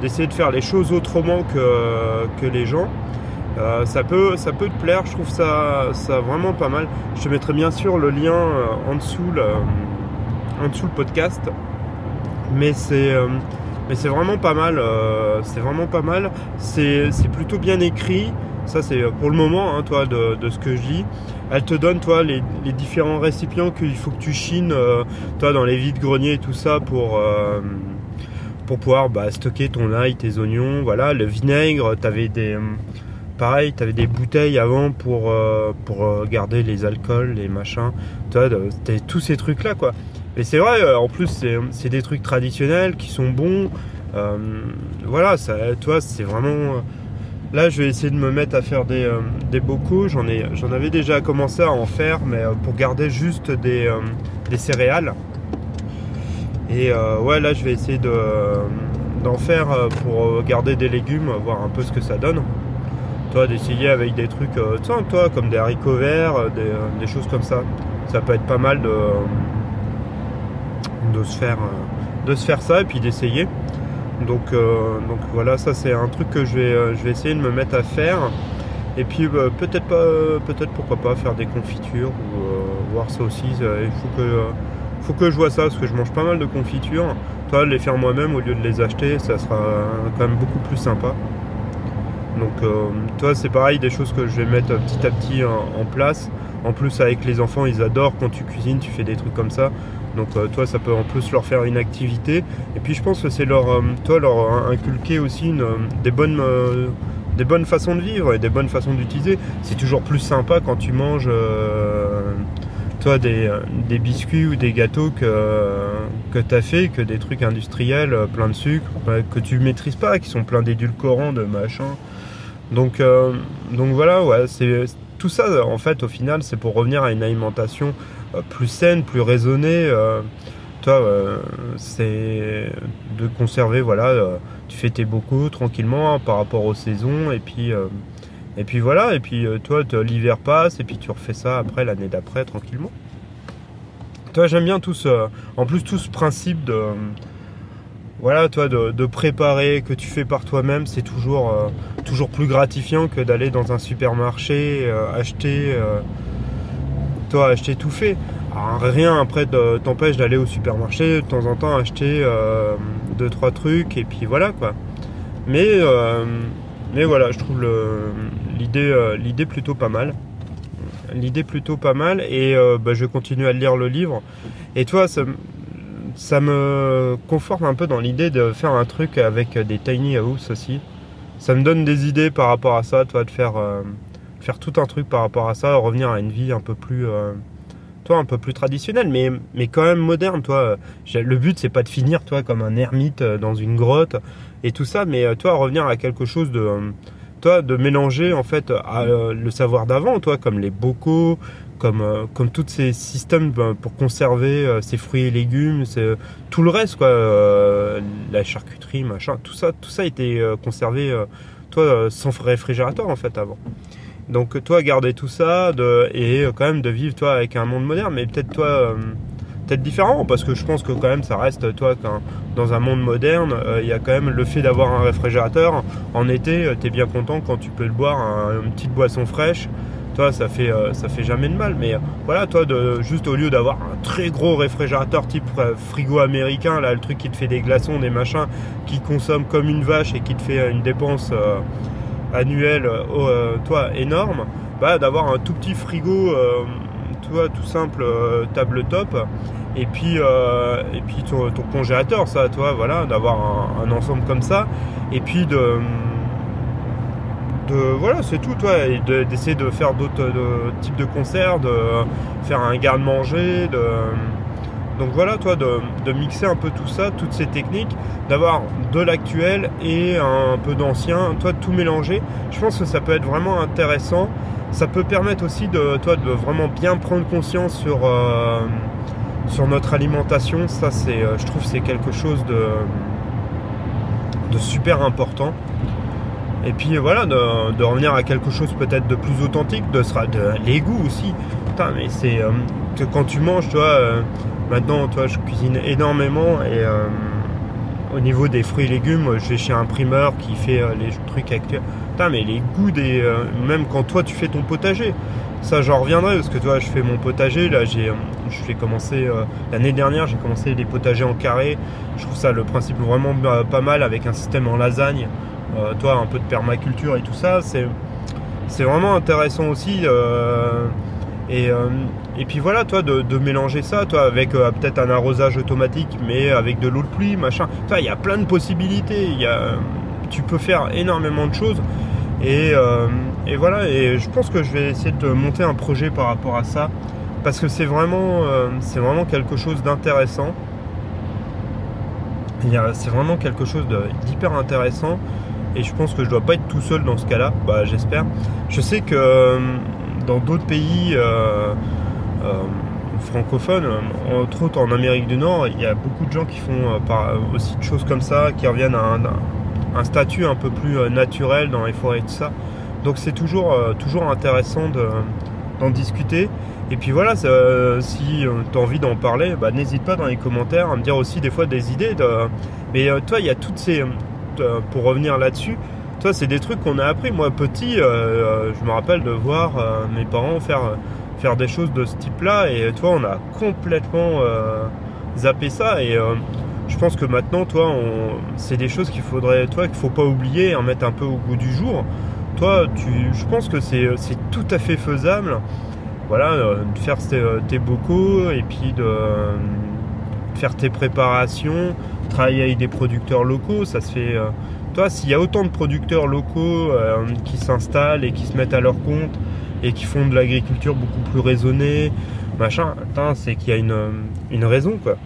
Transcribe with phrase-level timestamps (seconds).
[0.00, 2.88] d'essayer de, faire les choses autrement que, les gens.
[3.58, 6.86] Euh, ça, peut, ça peut te plaire, je trouve ça, ça vraiment pas mal.
[7.16, 11.40] Je te mettrai bien sûr le lien euh, en, dessous le, podcast.
[12.54, 13.26] Mais euh,
[13.88, 14.80] mais c'est vraiment pas mal.
[15.42, 16.30] c'est vraiment pas mal.
[16.58, 18.32] C'est, plutôt bien écrit.
[18.68, 21.04] Ça c'est pour le moment, hein, toi, de, ce que je lis.
[21.50, 24.74] Elle te donne, toi, les, différents récipients qu'il faut que tu chines,
[25.38, 27.20] toi, dans les vides greniers et tout ça pour
[28.66, 32.58] pour pouvoir bah, stocker ton ail, tes oignons, voilà, le vinaigre, tu avais des
[33.38, 37.92] pareil, tu avais des bouteilles avant pour, euh, pour euh, garder les alcools, les machins.
[38.30, 38.50] Tu vois,
[39.06, 39.92] tous ces trucs-là, quoi.
[40.36, 43.70] Mais c'est vrai, euh, en plus, c'est des trucs traditionnels qui sont bons.
[45.06, 46.82] voilà, ça, tu c'est vraiment.
[47.52, 49.10] Là, je vais essayer de me mettre à faire des,
[49.50, 50.06] des bocaux.
[50.08, 50.26] J'en
[50.72, 53.90] avais déjà commencé à en faire, mais pour garder juste des,
[54.50, 55.14] des céréales.
[56.68, 61.82] Et ouais, là, je vais essayer d'en faire pour garder des légumes, voir un peu
[61.82, 62.42] ce que ça donne
[63.30, 67.26] toi d'essayer avec des trucs euh, toi comme des haricots verts euh, euh, des, choses
[67.28, 67.62] comme ça
[68.08, 68.90] ça peut être pas mal de
[71.12, 71.58] de se faire
[72.26, 73.46] de se faire ça et puis d'essayer
[74.26, 77.50] donc donc voilà ça c'est un truc que je vais je vais essayer de me
[77.50, 78.18] mettre à faire
[78.96, 80.04] et puis peut-être pas
[80.44, 83.90] peut-être pourquoi pas faire des confitures ou voir ça aussi il
[85.02, 87.14] faut que je vois ça parce que je mange pas mal de confitures
[87.48, 89.60] toi les faire moi-même au lieu de les acheter ça sera
[90.18, 91.14] quand même beaucoup plus sympa
[92.38, 92.86] donc euh,
[93.18, 96.30] toi c'est pareil, des choses que je vais mettre petit à petit en, place.
[96.64, 99.50] En plus avec les enfants, ils adorent quand tu cuisines, tu fais des trucs comme
[99.50, 99.70] ça.
[100.18, 102.44] Donc euh, toi ça peut en plus leur faire une activité.
[102.76, 105.52] Et puis je pense que c'est leur, euh, toi, leur inculquer aussi
[106.04, 106.42] des bonnes
[107.38, 109.38] des bonnes façons de vivre et des bonnes façons d'utiliser.
[109.62, 111.30] C'est toujours plus sympa quand tu manges
[113.00, 113.48] toi des,
[114.00, 115.86] biscuits ou des gâteaux que,
[116.32, 118.90] que tu as fait que des trucs industriels plein de sucre
[119.30, 121.94] que tu maîtrises pas, qui sont pleins d'édulcorants, de machin.
[122.72, 123.32] Donc, euh,
[123.72, 124.84] donc voilà, ouais, c'est
[125.18, 127.92] tout ça en fait au final c'est pour revenir à une alimentation euh,
[128.48, 129.86] plus saine, plus raisonnée.
[129.86, 130.20] Euh,
[130.82, 131.02] toi,
[131.76, 132.70] c'est
[133.18, 134.14] de conserver, voilà,
[134.68, 135.06] tu fais tes
[135.50, 137.72] tranquillement hein, par rapport aux saisons et puis
[138.56, 142.08] et puis voilà, et puis toi l'hiver passe et puis tu refais ça après l'année
[142.08, 142.92] d'après tranquillement.
[144.32, 146.76] Toi j'aime bien tout ce, en plus tout ce principe de
[148.20, 151.68] voilà, toi, de, préparer, que tu fais par toi-même, c'est toujours, euh,
[152.04, 156.00] toujours plus gratifiant que d'aller dans un supermarché, euh, acheter, euh,
[157.28, 158.16] toi, acheter tout fait.
[158.80, 159.46] rien après
[159.84, 162.24] t'empêche d'aller au supermarché de temps en temps acheter
[163.16, 164.74] deux trois trucs et puis voilà quoi.
[165.46, 165.78] Mais
[166.94, 167.64] mais voilà, je trouve
[168.58, 170.14] l'idée l'idée plutôt pas mal.
[171.14, 174.22] L'idée plutôt pas mal et bah, je vais continuer à lire le livre.
[174.76, 175.22] Et toi, ça,
[176.14, 180.50] ça me conforte un peu dans l'idée de faire un truc avec des tiny house
[180.50, 180.80] aussi.
[181.38, 183.82] Ça me donne des idées par rapport à ça, toi, de faire, euh,
[184.40, 187.06] faire tout un truc par rapport à ça, revenir à une vie un peu plus,
[187.06, 187.32] euh,
[188.10, 190.76] un peu plus traditionnelle, mais, mais quand même moderne, toi.
[191.14, 194.16] Le but, c'est pas de finir, toi, comme un ermite euh, dans une grotte
[194.62, 196.92] et tout ça, mais toi, revenir à quelque chose de,
[197.40, 201.38] toi, de mélanger en fait le savoir d'avant, toi, comme les bocaux,
[201.78, 206.14] comme, euh, comme tous ces systèmes ben, pour conserver euh, ces fruits et légumes, c'est
[206.50, 208.00] tout le reste, quoi, euh,
[208.32, 211.16] la charcuterie, machin, tout ça, tout ça été conservé,
[211.70, 213.58] toi, sans réfrigérateur en fait avant.
[214.28, 215.72] Donc toi, garder tout ça
[216.12, 218.94] et quand même de vivre toi avec un monde moderne, mais peut-être toi,
[219.66, 221.94] peut-être différent, parce que je pense que quand même ça reste toi
[222.54, 225.82] dans un monde moderne, il y a quand même le fait d'avoir un réfrigérateur.
[226.12, 229.68] En été, tu es bien content quand tu peux le boire, une petite boisson fraîche
[230.32, 231.76] ça fait, euh, ça fait jamais de mal.
[231.78, 235.74] Mais euh, voilà, toi, de, juste au lieu d'avoir un très gros réfrigérateur type euh,
[235.90, 238.46] frigo américain, là, le truc qui te fait des glaçons, des machins,
[238.86, 241.32] qui consomme comme une vache et qui te fait une dépense
[242.34, 242.88] annuelle,
[243.64, 244.44] toi, énorme,
[244.80, 246.34] bah, d'avoir un tout petit frigo,
[247.30, 248.04] toi, tout simple,
[248.54, 249.16] table top.
[249.76, 254.66] Et puis, et puis ton, congélateur, ça, toi, voilà, d'avoir un, ensemble comme ça.
[255.12, 255.78] Et puis de
[257.98, 260.32] voilà, c'est tout, toi, et d'essayer de, faire d'autres
[260.80, 261.72] types de concerts, de
[262.44, 263.80] faire un garde-manger, de
[264.98, 267.94] donc voilà, toi, de, mixer un peu tout ça, toutes ces techniques,
[268.28, 268.62] d'avoir
[268.92, 272.22] de l'actuel et un peu d'ancien, toi, de tout mélanger.
[272.50, 274.28] Je pense que ça peut être vraiment intéressant.
[274.70, 278.60] Ça peut permettre aussi de, toi, de vraiment bien prendre conscience sur, euh,
[279.68, 280.68] notre alimentation.
[280.68, 282.66] Ça, c'est, euh, je trouve, c'est quelque chose de,
[284.52, 285.54] de super important.
[286.66, 290.80] Et puis voilà, de, revenir à quelque chose peut-être de plus authentique, de, de les
[290.80, 291.32] goûts aussi.
[291.66, 292.50] Putain, mais c'est euh,
[293.12, 294.22] quand tu manges, toi, euh,
[294.70, 297.06] maintenant, toi, je cuisine énormément et euh,
[298.14, 301.52] au niveau des fruits et légumes, je vais chez un primeur qui fait les trucs
[301.52, 301.82] actuels.
[302.12, 303.22] Putain, mais les goûts des,
[303.66, 305.14] même quand toi tu fais ton potager,
[305.60, 307.68] ça j'en reviendrai parce que toi, je fais mon potager.
[307.68, 308.10] Là, j'ai,
[308.50, 309.28] je commencer
[309.70, 311.76] l'année dernière, j'ai commencé les potagers en carré.
[312.16, 313.34] Je trouve ça le principe vraiment
[313.70, 315.28] pas mal avec un système en lasagne.
[315.76, 317.86] Euh, toi, un peu de permaculture et tout ça, c'est
[318.68, 320.04] c'est vraiment intéressant aussi.
[321.50, 321.70] et,
[322.38, 326.78] et puis voilà, toi, de, mélanger ça, toi, avec peut-être un arrosage automatique, mais avec
[326.78, 327.68] de l'eau de pluie, machin.
[327.98, 329.28] il y a plein de possibilités.
[330.30, 331.82] Tu peux faire énormément de choses.
[332.44, 332.72] Et,
[333.46, 336.56] et, voilà, et je pense que je vais essayer de monter un projet par rapport
[336.56, 336.90] à ça.
[337.42, 338.44] Parce que c'est vraiment,
[339.28, 340.54] quelque chose d'intéressant
[342.92, 343.86] c'est vraiment quelque chose
[344.26, 345.18] d'hyper intéressant
[345.76, 348.24] et je pense que je dois pas être tout seul dans ce cas-là, bah, j'espère.
[348.68, 349.58] Je sais que euh,
[350.26, 351.74] dans d'autres pays euh, euh,
[353.20, 353.86] francophones,
[354.32, 357.00] entre autres en Amérique du Nord, il y a beaucoup de gens qui font
[357.54, 359.18] aussi de choses comme ça, qui reviennent à
[359.96, 362.52] un, statut un peu plus naturel dans les forêts et tout ça.
[363.04, 364.88] Donc c'est toujours, toujours intéressant
[365.80, 366.48] d'en discuter.
[366.90, 367.46] Et puis voilà, si
[368.72, 371.40] tu as envie d'en parler, bah, n'hésite pas dans les commentaires à me dire aussi
[371.40, 372.14] des fois des idées.
[372.14, 372.26] De...
[372.94, 374.00] Mais euh, toi, il y a toutes ces...
[374.00, 375.76] Euh, pour revenir là-dessus,
[376.20, 377.30] toi, c'est des trucs qu'on a appris.
[377.30, 379.72] Moi, petit, euh, je me rappelle de voir
[380.16, 380.96] mes parents faire,
[381.38, 382.70] faire des choses de ce type-là.
[382.70, 384.40] Et toi, on a complètement
[385.36, 386.02] zappé ça.
[386.02, 386.16] Et
[386.88, 387.94] je pense que maintenant, toi,
[388.56, 391.36] c'est des choses qu'il faudrait, toi, qu'il faut pas oublier en mettre un peu au
[391.36, 392.04] goût du jour.
[392.56, 394.16] Toi, tu, je pense que c'est
[394.50, 395.58] tout à fait faisable
[396.28, 399.56] voilà, euh, de faire euh, tes, bocaux et puis de euh,
[400.54, 401.96] faire tes préparations,
[402.28, 404.36] travailler avec des producteurs locaux, ça se fait.
[404.92, 406.90] toi, s'il y a autant de producteurs locaux
[407.44, 409.38] qui s'installent et qui se mettent à leur compte
[409.82, 412.12] et qui font de l'agriculture beaucoup plus raisonnée,
[412.58, 412.94] machin,
[413.34, 415.16] c'est qu'il y a une, une raison quoi.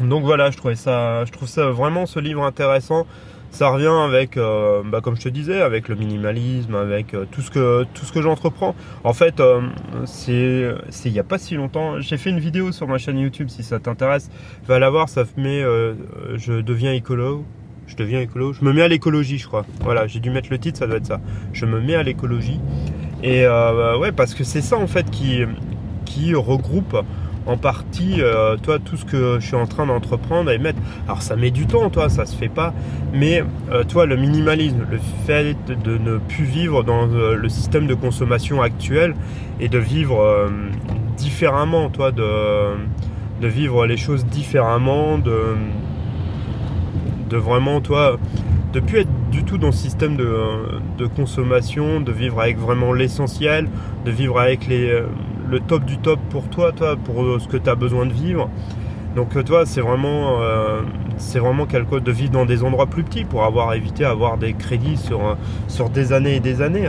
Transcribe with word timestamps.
Donc 0.00 0.24
voilà, 0.24 0.50
je 0.50 0.56
trouvais 0.56 0.74
ça, 0.74 1.24
je 1.24 1.32
trouve 1.32 1.48
ça 1.48 1.70
vraiment 1.70 2.06
ce 2.06 2.18
livre 2.18 2.42
intéressant 2.42 3.06
ça 3.52 3.68
revient 3.68 3.86
avec, 3.86 4.36
euh, 4.38 4.82
bah, 4.84 5.00
comme 5.02 5.14
je 5.14 5.22
te 5.22 5.28
disais, 5.28 5.60
avec 5.60 5.88
le 5.88 5.94
minimalisme, 5.94 6.74
avec 6.74 7.12
euh, 7.14 7.26
tout 7.30 7.42
ce 7.42 7.50
que 8.12 8.22
j'entreprends. 8.22 8.74
En 9.04 9.12
fait, 9.12 9.40
euh, 9.40 9.60
c'est 10.06 10.74
c'est 10.88 11.10
il 11.10 11.14
y 11.14 11.20
a 11.20 11.24
pas 11.24 11.38
si 11.38 11.54
longtemps, 11.54 12.00
j'ai 12.00 12.16
fait 12.16 12.30
une 12.30 12.40
vidéo 12.40 12.72
sur 12.72 12.88
ma 12.88 12.96
chaîne 12.98 13.18
YouTube. 13.18 13.48
Si 13.50 13.62
ça 13.62 13.78
t'intéresse, 13.78 14.30
va 14.66 14.78
la 14.78 14.88
voir. 14.88 15.08
Ça 15.08 15.24
met, 15.36 15.62
je 16.34 16.60
deviens 16.60 16.92
écolo. 16.92 17.44
Je 17.92 17.96
deviens 17.96 18.20
écolo. 18.20 18.52
Je 18.52 18.64
me 18.64 18.72
mets 18.72 18.82
à 18.82 18.88
l'écologie, 18.88 19.38
je 19.38 19.46
crois. 19.46 19.64
Voilà, 19.80 20.06
j'ai 20.06 20.20
dû 20.20 20.30
mettre 20.30 20.48
le 20.50 20.58
titre, 20.58 20.78
ça 20.78 20.86
doit 20.86 20.96
être 20.96 21.06
ça. 21.06 21.20
Je 21.52 21.66
me 21.66 21.80
mets 21.80 21.94
à 21.94 22.02
l'écologie. 22.02 22.60
Et 23.22 23.46
ouais, 23.46 24.10
parce 24.10 24.34
que 24.34 24.42
c'est 24.42 24.62
ça 24.62 24.76
en 24.76 24.88
fait 24.88 25.08
qui 25.10 26.34
regroupe 26.34 26.96
en 27.46 27.56
partie, 27.56 28.20
euh, 28.20 28.56
toi, 28.56 28.78
tout 28.78 28.96
ce 28.96 29.04
que 29.04 29.40
je 29.40 29.46
suis 29.46 29.56
en 29.56 29.66
train 29.66 29.86
d'entreprendre 29.86 30.50
et 30.50 30.58
mettre. 30.58 30.78
Alors, 31.06 31.22
ça 31.22 31.36
met 31.36 31.50
du 31.50 31.66
temps, 31.66 31.90
toi, 31.90 32.08
ça 32.08 32.26
se 32.26 32.36
fait 32.36 32.48
pas. 32.48 32.72
Mais, 33.12 33.42
euh, 33.70 33.84
toi, 33.84 34.06
le 34.06 34.16
minimalisme, 34.16 34.86
le 34.90 34.98
fait 35.26 35.56
de 35.66 35.98
ne 35.98 36.18
plus 36.18 36.44
vivre 36.44 36.82
dans 36.82 37.08
euh, 37.08 37.34
le 37.34 37.48
système 37.48 37.86
de 37.86 37.94
consommation 37.94 38.62
actuel 38.62 39.14
et 39.60 39.68
de 39.68 39.78
vivre 39.78 40.50
différemment, 41.16 41.88
toi, 41.88 42.10
de, 42.10 42.24
de 43.40 43.48
vivre 43.48 43.86
les 43.86 43.96
choses 43.96 44.24
différemment, 44.24 45.18
de, 45.18 45.56
de 47.32 47.36
vraiment, 47.36 47.80
toi, 47.80 48.18
de 48.72 48.80
plus 48.80 49.00
être 49.00 49.30
du 49.30 49.42
tout 49.44 49.58
dans 49.58 49.68
le 49.68 49.72
système 49.72 50.16
de, 50.16 50.30
de 50.98 51.06
consommation, 51.06 52.00
de 52.00 52.12
vivre 52.12 52.40
avec 52.40 52.58
vraiment 52.58 52.92
l'essentiel, 52.92 53.68
de 54.04 54.10
vivre 54.10 54.38
avec 54.38 54.66
les 54.66 55.02
le 55.52 55.60
top 55.60 55.84
du 55.84 55.98
top 55.98 56.18
pour 56.30 56.48
toi, 56.48 56.72
toi, 56.72 56.96
pour 56.96 57.22
euh, 57.22 57.38
ce 57.38 57.46
que 57.46 57.58
tu 57.58 57.68
as 57.68 57.74
besoin 57.74 58.06
de 58.06 58.12
vivre. 58.12 58.48
Donc 59.14 59.36
euh, 59.36 59.42
toi, 59.42 59.66
c'est 59.66 59.82
vraiment, 59.82 60.40
euh, 60.40 60.80
c'est 61.18 61.38
vraiment 61.38 61.66
quelque 61.66 61.90
chose 61.90 62.02
de 62.02 62.10
vivre 62.10 62.32
dans 62.32 62.46
des 62.46 62.64
endroits 62.64 62.86
plus 62.86 63.04
petits 63.04 63.24
pour 63.24 63.44
avoir 63.44 63.74
évité 63.74 64.04
avoir 64.04 64.38
des 64.38 64.54
crédits 64.54 64.96
sur, 64.96 65.90
des 65.90 66.12
années 66.14 66.36
et 66.36 66.40
des 66.40 66.62
années. 66.62 66.88